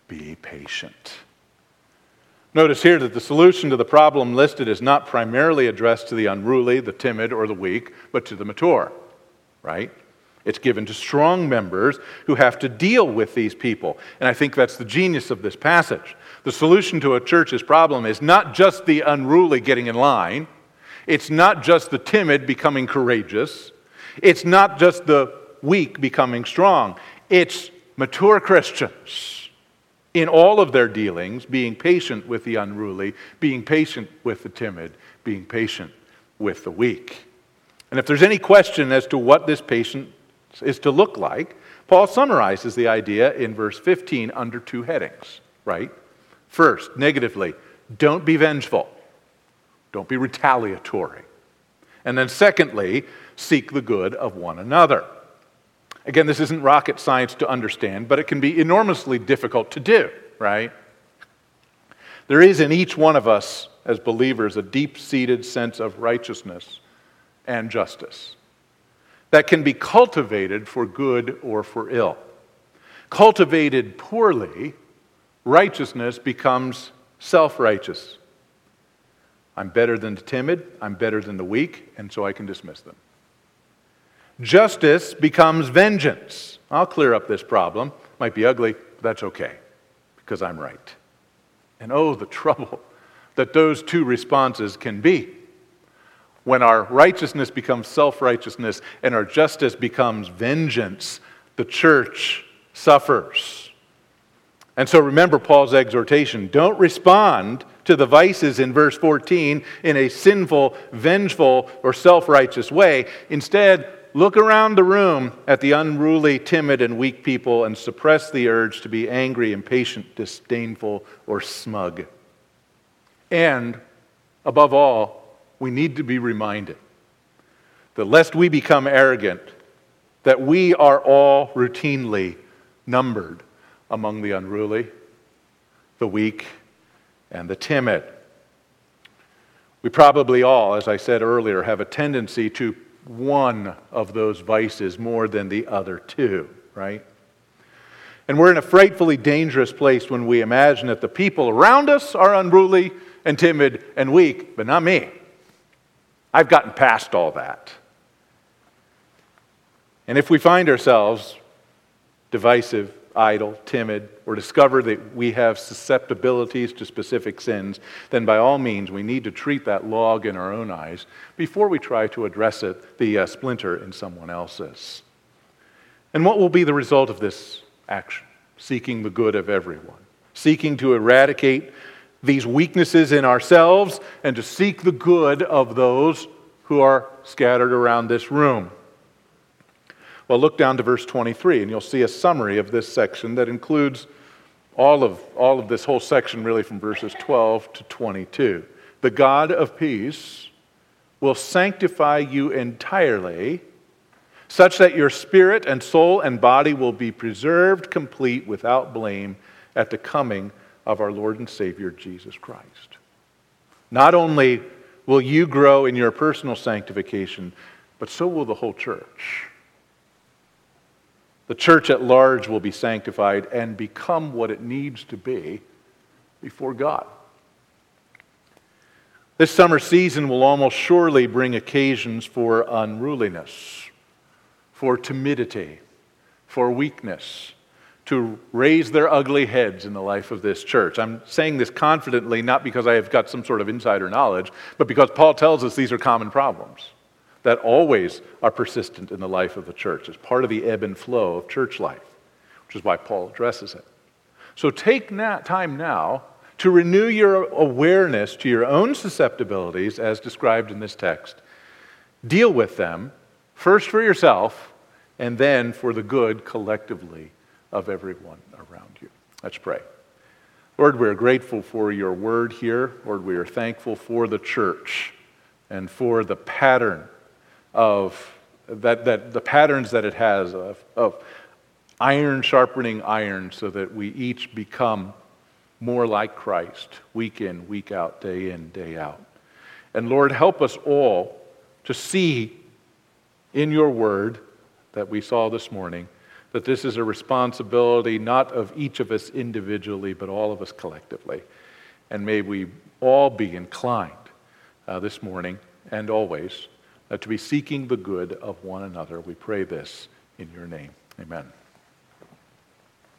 be 0.06 0.36
patient. 0.36 1.14
Notice 2.54 2.84
here 2.84 3.00
that 3.00 3.12
the 3.12 3.20
solution 3.20 3.70
to 3.70 3.76
the 3.76 3.84
problem 3.84 4.34
listed 4.34 4.68
is 4.68 4.80
not 4.80 5.08
primarily 5.08 5.66
addressed 5.66 6.08
to 6.08 6.14
the 6.14 6.26
unruly, 6.26 6.78
the 6.78 6.92
timid, 6.92 7.32
or 7.32 7.48
the 7.48 7.54
weak, 7.54 7.92
but 8.12 8.24
to 8.26 8.36
the 8.36 8.44
mature, 8.44 8.92
right? 9.62 9.90
It's 10.44 10.58
given 10.58 10.86
to 10.86 10.94
strong 10.94 11.48
members 11.48 11.98
who 12.26 12.36
have 12.36 12.60
to 12.60 12.68
deal 12.68 13.08
with 13.08 13.34
these 13.34 13.56
people. 13.56 13.98
And 14.20 14.28
I 14.28 14.34
think 14.34 14.54
that's 14.54 14.76
the 14.76 14.84
genius 14.84 15.32
of 15.32 15.42
this 15.42 15.56
passage. 15.56 16.16
The 16.44 16.52
solution 16.52 17.00
to 17.00 17.16
a 17.16 17.20
church's 17.20 17.62
problem 17.62 18.06
is 18.06 18.22
not 18.22 18.54
just 18.54 18.86
the 18.86 19.00
unruly 19.00 19.58
getting 19.58 19.86
in 19.86 19.96
line, 19.96 20.46
it's 21.08 21.30
not 21.30 21.62
just 21.62 21.90
the 21.90 21.98
timid 21.98 22.46
becoming 22.46 22.86
courageous, 22.86 23.72
it's 24.22 24.44
not 24.44 24.78
just 24.78 25.06
the 25.06 25.43
weak 25.64 26.00
becoming 26.00 26.44
strong, 26.44 26.96
it's 27.30 27.70
mature 27.96 28.38
Christians 28.38 29.48
in 30.12 30.28
all 30.28 30.60
of 30.60 30.70
their 30.70 30.86
dealings, 30.86 31.44
being 31.44 31.74
patient 31.74 32.26
with 32.28 32.44
the 32.44 32.56
unruly, 32.56 33.14
being 33.40 33.64
patient 33.64 34.08
with 34.22 34.44
the 34.44 34.48
timid, 34.48 34.92
being 35.24 35.44
patient 35.44 35.90
with 36.38 36.62
the 36.62 36.70
weak. 36.70 37.26
And 37.90 37.98
if 37.98 38.06
there's 38.06 38.22
any 38.22 38.38
question 38.38 38.92
as 38.92 39.06
to 39.08 39.18
what 39.18 39.46
this 39.46 39.60
patience 39.60 40.10
is 40.62 40.78
to 40.80 40.90
look 40.90 41.16
like, 41.16 41.56
Paul 41.88 42.06
summarizes 42.06 42.74
the 42.74 42.88
idea 42.88 43.34
in 43.34 43.54
verse 43.54 43.78
15 43.78 44.30
under 44.34 44.60
two 44.60 44.82
headings, 44.82 45.40
right? 45.64 45.90
First, 46.48 46.96
negatively, 46.96 47.54
don't 47.98 48.24
be 48.24 48.36
vengeful, 48.36 48.88
don't 49.92 50.08
be 50.08 50.16
retaliatory. 50.16 51.22
And 52.04 52.16
then, 52.16 52.28
secondly, 52.28 53.04
seek 53.36 53.72
the 53.72 53.82
good 53.82 54.14
of 54.14 54.36
one 54.36 54.58
another. 54.58 55.04
Again, 56.06 56.26
this 56.26 56.40
isn't 56.40 56.62
rocket 56.62 57.00
science 57.00 57.34
to 57.36 57.48
understand, 57.48 58.08
but 58.08 58.18
it 58.18 58.26
can 58.26 58.40
be 58.40 58.60
enormously 58.60 59.18
difficult 59.18 59.70
to 59.72 59.80
do, 59.80 60.10
right? 60.38 60.70
There 62.26 62.42
is 62.42 62.60
in 62.60 62.72
each 62.72 62.96
one 62.96 63.16
of 63.16 63.26
us 63.26 63.68
as 63.84 63.98
believers 63.98 64.56
a 64.56 64.62
deep 64.62 64.98
seated 64.98 65.44
sense 65.44 65.80
of 65.80 65.98
righteousness 65.98 66.80
and 67.46 67.70
justice 67.70 68.36
that 69.30 69.46
can 69.46 69.62
be 69.62 69.74
cultivated 69.74 70.68
for 70.68 70.86
good 70.86 71.38
or 71.42 71.62
for 71.62 71.90
ill. 71.90 72.16
Cultivated 73.10 73.98
poorly, 73.98 74.74
righteousness 75.44 76.18
becomes 76.18 76.92
self 77.18 77.58
righteous. 77.58 78.18
I'm 79.56 79.68
better 79.68 79.98
than 79.98 80.14
the 80.14 80.20
timid, 80.20 80.66
I'm 80.80 80.94
better 80.94 81.20
than 81.20 81.36
the 81.36 81.44
weak, 81.44 81.92
and 81.96 82.12
so 82.12 82.24
I 82.24 82.32
can 82.32 82.46
dismiss 82.46 82.80
them. 82.80 82.96
Justice 84.40 85.14
becomes 85.14 85.68
vengeance. 85.68 86.58
I'll 86.70 86.86
clear 86.86 87.14
up 87.14 87.28
this 87.28 87.42
problem. 87.42 87.92
Might 88.18 88.34
be 88.34 88.44
ugly, 88.44 88.72
but 88.72 89.02
that's 89.02 89.22
okay 89.22 89.56
because 90.16 90.42
I'm 90.42 90.58
right. 90.58 90.94
And 91.80 91.92
oh, 91.92 92.14
the 92.14 92.26
trouble 92.42 92.80
that 93.36 93.52
those 93.52 93.82
two 93.82 94.04
responses 94.04 94.76
can 94.76 95.00
be. 95.00 95.30
When 96.44 96.62
our 96.62 96.84
righteousness 96.84 97.50
becomes 97.50 97.86
self 97.86 98.20
righteousness 98.20 98.82
and 99.02 99.14
our 99.14 99.24
justice 99.24 99.74
becomes 99.74 100.28
vengeance, 100.28 101.20
the 101.56 101.64
church 101.64 102.44
suffers. 102.74 103.70
And 104.76 104.88
so 104.88 104.98
remember 104.98 105.38
Paul's 105.38 105.72
exhortation 105.72 106.48
don't 106.48 106.78
respond 106.78 107.64
to 107.84 107.96
the 107.96 108.06
vices 108.06 108.58
in 108.58 108.72
verse 108.72 108.96
14 108.98 109.64
in 109.84 109.96
a 109.96 110.08
sinful, 110.08 110.76
vengeful, 110.92 111.70
or 111.82 111.92
self 111.92 112.28
righteous 112.28 112.72
way. 112.72 113.06
Instead, 113.30 114.03
Look 114.16 114.36
around 114.36 114.76
the 114.76 114.84
room 114.84 115.32
at 115.48 115.60
the 115.60 115.72
unruly, 115.72 116.38
timid, 116.38 116.80
and 116.80 116.96
weak 116.96 117.24
people 117.24 117.64
and 117.64 117.76
suppress 117.76 118.30
the 118.30 118.48
urge 118.48 118.80
to 118.82 118.88
be 118.88 119.10
angry, 119.10 119.52
impatient, 119.52 120.14
disdainful, 120.14 121.04
or 121.26 121.40
smug. 121.40 122.06
And 123.32 123.80
above 124.44 124.72
all, 124.72 125.36
we 125.58 125.72
need 125.72 125.96
to 125.96 126.04
be 126.04 126.20
reminded 126.20 126.76
that 127.96 128.04
lest 128.04 128.36
we 128.36 128.48
become 128.48 128.86
arrogant, 128.86 129.42
that 130.22 130.40
we 130.40 130.74
are 130.74 131.00
all 131.00 131.48
routinely 131.54 132.36
numbered 132.86 133.42
among 133.90 134.22
the 134.22 134.30
unruly, 134.30 134.86
the 135.98 136.06
weak, 136.06 136.46
and 137.32 137.50
the 137.50 137.56
timid. 137.56 138.04
We 139.82 139.90
probably 139.90 140.44
all, 140.44 140.74
as 140.74 140.86
I 140.86 140.98
said 140.98 141.20
earlier, 141.20 141.64
have 141.64 141.80
a 141.80 141.84
tendency 141.84 142.48
to 142.50 142.76
one 143.04 143.74
of 143.90 144.12
those 144.12 144.40
vices 144.40 144.98
more 144.98 145.28
than 145.28 145.48
the 145.48 145.66
other 145.66 145.98
two, 145.98 146.48
right? 146.74 147.04
And 148.26 148.38
we're 148.38 148.50
in 148.50 148.56
a 148.56 148.62
frightfully 148.62 149.16
dangerous 149.16 149.72
place 149.72 150.08
when 150.08 150.26
we 150.26 150.40
imagine 150.40 150.88
that 150.88 151.00
the 151.00 151.08
people 151.08 151.50
around 151.50 151.90
us 151.90 152.14
are 152.14 152.34
unruly 152.34 152.92
and 153.24 153.38
timid 153.38 153.84
and 153.96 154.12
weak, 154.12 154.56
but 154.56 154.66
not 154.66 154.82
me. 154.82 155.10
I've 156.32 156.48
gotten 156.48 156.72
past 156.72 157.14
all 157.14 157.30
that. 157.32 157.72
And 160.06 160.18
if 160.18 160.30
we 160.30 160.38
find 160.38 160.68
ourselves 160.68 161.36
divisive, 162.30 162.92
idle, 163.16 163.58
timid, 163.64 164.08
or 164.26 164.34
discover 164.34 164.82
that 164.82 165.14
we 165.14 165.32
have 165.32 165.58
susceptibilities 165.58 166.72
to 166.72 166.84
specific 166.84 167.40
sins, 167.40 167.80
then 168.10 168.24
by 168.24 168.38
all 168.38 168.58
means 168.58 168.90
we 168.90 169.02
need 169.02 169.24
to 169.24 169.30
treat 169.30 169.64
that 169.64 169.86
log 169.86 170.26
in 170.26 170.36
our 170.36 170.52
own 170.52 170.70
eyes 170.70 171.06
before 171.36 171.68
we 171.68 171.78
try 171.78 172.06
to 172.08 172.24
address 172.24 172.62
it, 172.62 172.98
the 172.98 173.18
uh, 173.18 173.26
splinter 173.26 173.82
in 173.82 173.92
someone 173.92 174.30
else's. 174.30 175.02
And 176.12 176.24
what 176.24 176.38
will 176.38 176.48
be 176.48 176.64
the 176.64 176.74
result 176.74 177.10
of 177.10 177.20
this 177.20 177.62
action? 177.88 178.26
Seeking 178.56 179.02
the 179.02 179.10
good 179.10 179.34
of 179.34 179.48
everyone, 179.48 179.98
seeking 180.32 180.76
to 180.78 180.94
eradicate 180.94 181.72
these 182.22 182.46
weaknesses 182.46 183.12
in 183.12 183.24
ourselves 183.24 184.00
and 184.22 184.34
to 184.36 184.42
seek 184.42 184.82
the 184.82 184.92
good 184.92 185.42
of 185.42 185.74
those 185.74 186.26
who 186.64 186.80
are 186.80 187.10
scattered 187.24 187.72
around 187.72 188.08
this 188.08 188.30
room. 188.30 188.70
Well, 190.26 190.38
look 190.38 190.56
down 190.56 190.78
to 190.78 190.82
verse 190.82 191.04
23, 191.04 191.62
and 191.62 191.70
you'll 191.70 191.80
see 191.80 192.02
a 192.02 192.08
summary 192.08 192.58
of 192.58 192.70
this 192.70 192.90
section 192.90 193.34
that 193.34 193.48
includes 193.48 194.06
all 194.76 195.04
of, 195.04 195.20
all 195.36 195.58
of 195.58 195.68
this 195.68 195.84
whole 195.84 196.00
section, 196.00 196.42
really, 196.42 196.62
from 196.62 196.80
verses 196.80 197.14
12 197.18 197.72
to 197.74 197.82
22. 197.84 198.64
The 199.02 199.10
God 199.10 199.52
of 199.52 199.76
peace 199.76 200.48
will 201.20 201.34
sanctify 201.34 202.18
you 202.18 202.50
entirely, 202.50 203.60
such 204.48 204.78
that 204.78 204.96
your 204.96 205.10
spirit 205.10 205.66
and 205.66 205.82
soul 205.82 206.20
and 206.20 206.40
body 206.40 206.72
will 206.74 206.92
be 206.92 207.12
preserved 207.12 207.90
complete 207.90 208.46
without 208.46 208.94
blame 208.94 209.36
at 209.76 209.90
the 209.90 209.98
coming 209.98 210.50
of 210.86 211.00
our 211.00 211.12
Lord 211.12 211.38
and 211.38 211.48
Savior 211.48 211.90
Jesus 211.90 212.36
Christ. 212.36 212.98
Not 213.90 214.14
only 214.14 214.62
will 215.06 215.20
you 215.20 215.46
grow 215.46 215.86
in 215.86 215.94
your 215.94 216.10
personal 216.10 216.56
sanctification, 216.56 217.52
but 217.98 218.08
so 218.08 218.26
will 218.26 218.44
the 218.44 218.54
whole 218.54 218.74
church. 218.74 219.48
The 221.46 221.54
church 221.54 221.90
at 221.90 222.02
large 222.02 222.48
will 222.48 222.60
be 222.60 222.70
sanctified 222.70 223.46
and 223.46 223.76
become 223.76 224.32
what 224.32 224.50
it 224.50 224.62
needs 224.62 225.04
to 225.04 225.16
be 225.16 225.60
before 226.40 226.74
God. 226.74 227.06
This 229.36 229.50
summer 229.50 229.78
season 229.78 230.28
will 230.28 230.42
almost 230.42 230.76
surely 230.76 231.26
bring 231.26 231.54
occasions 231.54 232.24
for 232.24 232.64
unruliness, 232.68 233.90
for 234.72 234.96
timidity, 234.96 235.80
for 236.46 236.70
weakness, 236.70 237.52
to 238.06 238.38
raise 238.52 238.92
their 238.92 239.12
ugly 239.12 239.46
heads 239.46 239.86
in 239.86 239.92
the 239.92 240.02
life 240.02 240.30
of 240.30 240.40
this 240.40 240.62
church. 240.62 240.98
I'm 240.98 241.20
saying 241.26 241.58
this 241.58 241.70
confidently, 241.70 242.42
not 242.42 242.62
because 242.62 242.86
I 242.86 242.94
have 242.94 243.10
got 243.10 243.28
some 243.28 243.44
sort 243.44 243.60
of 243.60 243.68
insider 243.68 244.08
knowledge, 244.08 244.52
but 244.78 244.86
because 244.86 245.10
Paul 245.14 245.34
tells 245.34 245.64
us 245.64 245.74
these 245.74 245.90
are 245.90 245.98
common 245.98 246.30
problems 246.30 246.90
that 247.44 247.58
always 247.58 248.20
are 248.42 248.50
persistent 248.50 249.12
in 249.12 249.20
the 249.20 249.28
life 249.28 249.56
of 249.56 249.66
the 249.66 249.72
church 249.72 250.08
as 250.08 250.16
part 250.16 250.42
of 250.42 250.50
the 250.50 250.64
ebb 250.64 250.82
and 250.82 250.98
flow 250.98 251.36
of 251.36 251.48
church 251.48 251.78
life, 251.78 252.02
which 252.66 252.74
is 252.74 252.82
why 252.82 252.96
Paul 252.96 253.28
addresses 253.28 253.74
it. 253.74 253.84
So 254.56 254.70
take 254.70 255.08
time 255.08 255.76
now 255.76 256.22
to 256.58 256.70
renew 256.70 257.06
your 257.06 257.44
awareness 257.44 258.36
to 258.36 258.48
your 258.48 258.64
own 258.64 258.94
susceptibilities 258.94 259.98
as 259.98 260.20
described 260.20 260.70
in 260.70 260.80
this 260.80 260.94
text. 260.94 261.36
Deal 262.26 262.52
with 262.52 262.76
them, 262.76 263.12
first 263.54 263.90
for 263.90 264.02
yourself, 264.02 264.72
and 265.18 265.36
then 265.36 265.72
for 265.72 265.92
the 265.92 266.02
good 266.02 266.44
collectively 266.44 267.30
of 267.72 267.88
everyone 267.88 268.38
around 268.54 268.96
you. 269.00 269.10
Let's 269.42 269.58
pray. 269.58 269.80
Lord, 270.78 270.98
we're 270.98 271.14
grateful 271.14 271.60
for 271.60 271.92
your 271.92 272.12
word 272.12 272.52
here. 272.52 272.92
Lord, 273.04 273.24
we 273.24 273.36
are 273.36 273.46
thankful 273.46 273.96
for 273.96 274.26
the 274.26 274.38
church 274.38 275.12
and 275.68 275.90
for 275.90 276.24
the 276.24 276.36
pattern 276.36 277.08
of 277.74 278.32
that, 278.68 279.04
that 279.04 279.32
the 279.32 279.40
patterns 279.40 279.90
that 279.90 280.04
it 280.04 280.14
has 280.14 280.54
of, 280.54 280.82
of 280.96 281.22
iron 282.00 282.42
sharpening 282.42 283.02
iron 283.02 283.50
so 283.52 283.68
that 283.70 283.94
we 283.94 284.08
each 284.08 284.54
become 284.54 285.12
more 285.80 286.06
like 286.06 286.34
Christ 286.34 286.88
week 287.12 287.40
in, 287.40 287.68
week 287.68 287.92
out, 287.92 288.20
day 288.20 288.50
in, 288.50 288.70
day 288.70 288.96
out. 288.96 289.22
And 289.92 290.08
Lord, 290.08 290.32
help 290.32 290.62
us 290.62 290.76
all 290.84 291.40
to 291.84 291.94
see 291.94 292.56
in 293.52 293.70
your 293.70 293.90
word 293.90 294.38
that 294.92 295.08
we 295.08 295.20
saw 295.20 295.50
this 295.50 295.70
morning 295.70 296.08
that 296.52 296.64
this 296.64 296.84
is 296.84 296.96
a 296.96 297.04
responsibility 297.04 298.18
not 298.18 298.52
of 298.52 298.72
each 298.76 299.00
of 299.00 299.10
us 299.10 299.28
individually, 299.30 300.14
but 300.14 300.28
all 300.28 300.52
of 300.52 300.62
us 300.62 300.72
collectively. 300.72 301.42
And 302.10 302.24
may 302.24 302.42
we 302.42 302.68
all 303.00 303.28
be 303.28 303.54
inclined 303.54 304.12
uh, 304.86 305.00
this 305.00 305.22
morning 305.22 305.58
and 305.90 306.10
always 306.10 306.68
uh, 307.10 307.16
to 307.16 307.28
be 307.28 307.36
seeking 307.36 307.88
the 307.88 307.96
good 307.96 308.32
of 308.34 308.62
one 308.64 308.82
another. 308.82 309.20
We 309.20 309.34
pray 309.34 309.64
this 309.64 310.08
in 310.38 310.50
your 310.52 310.66
name. 310.66 310.90
Amen. 311.20 311.52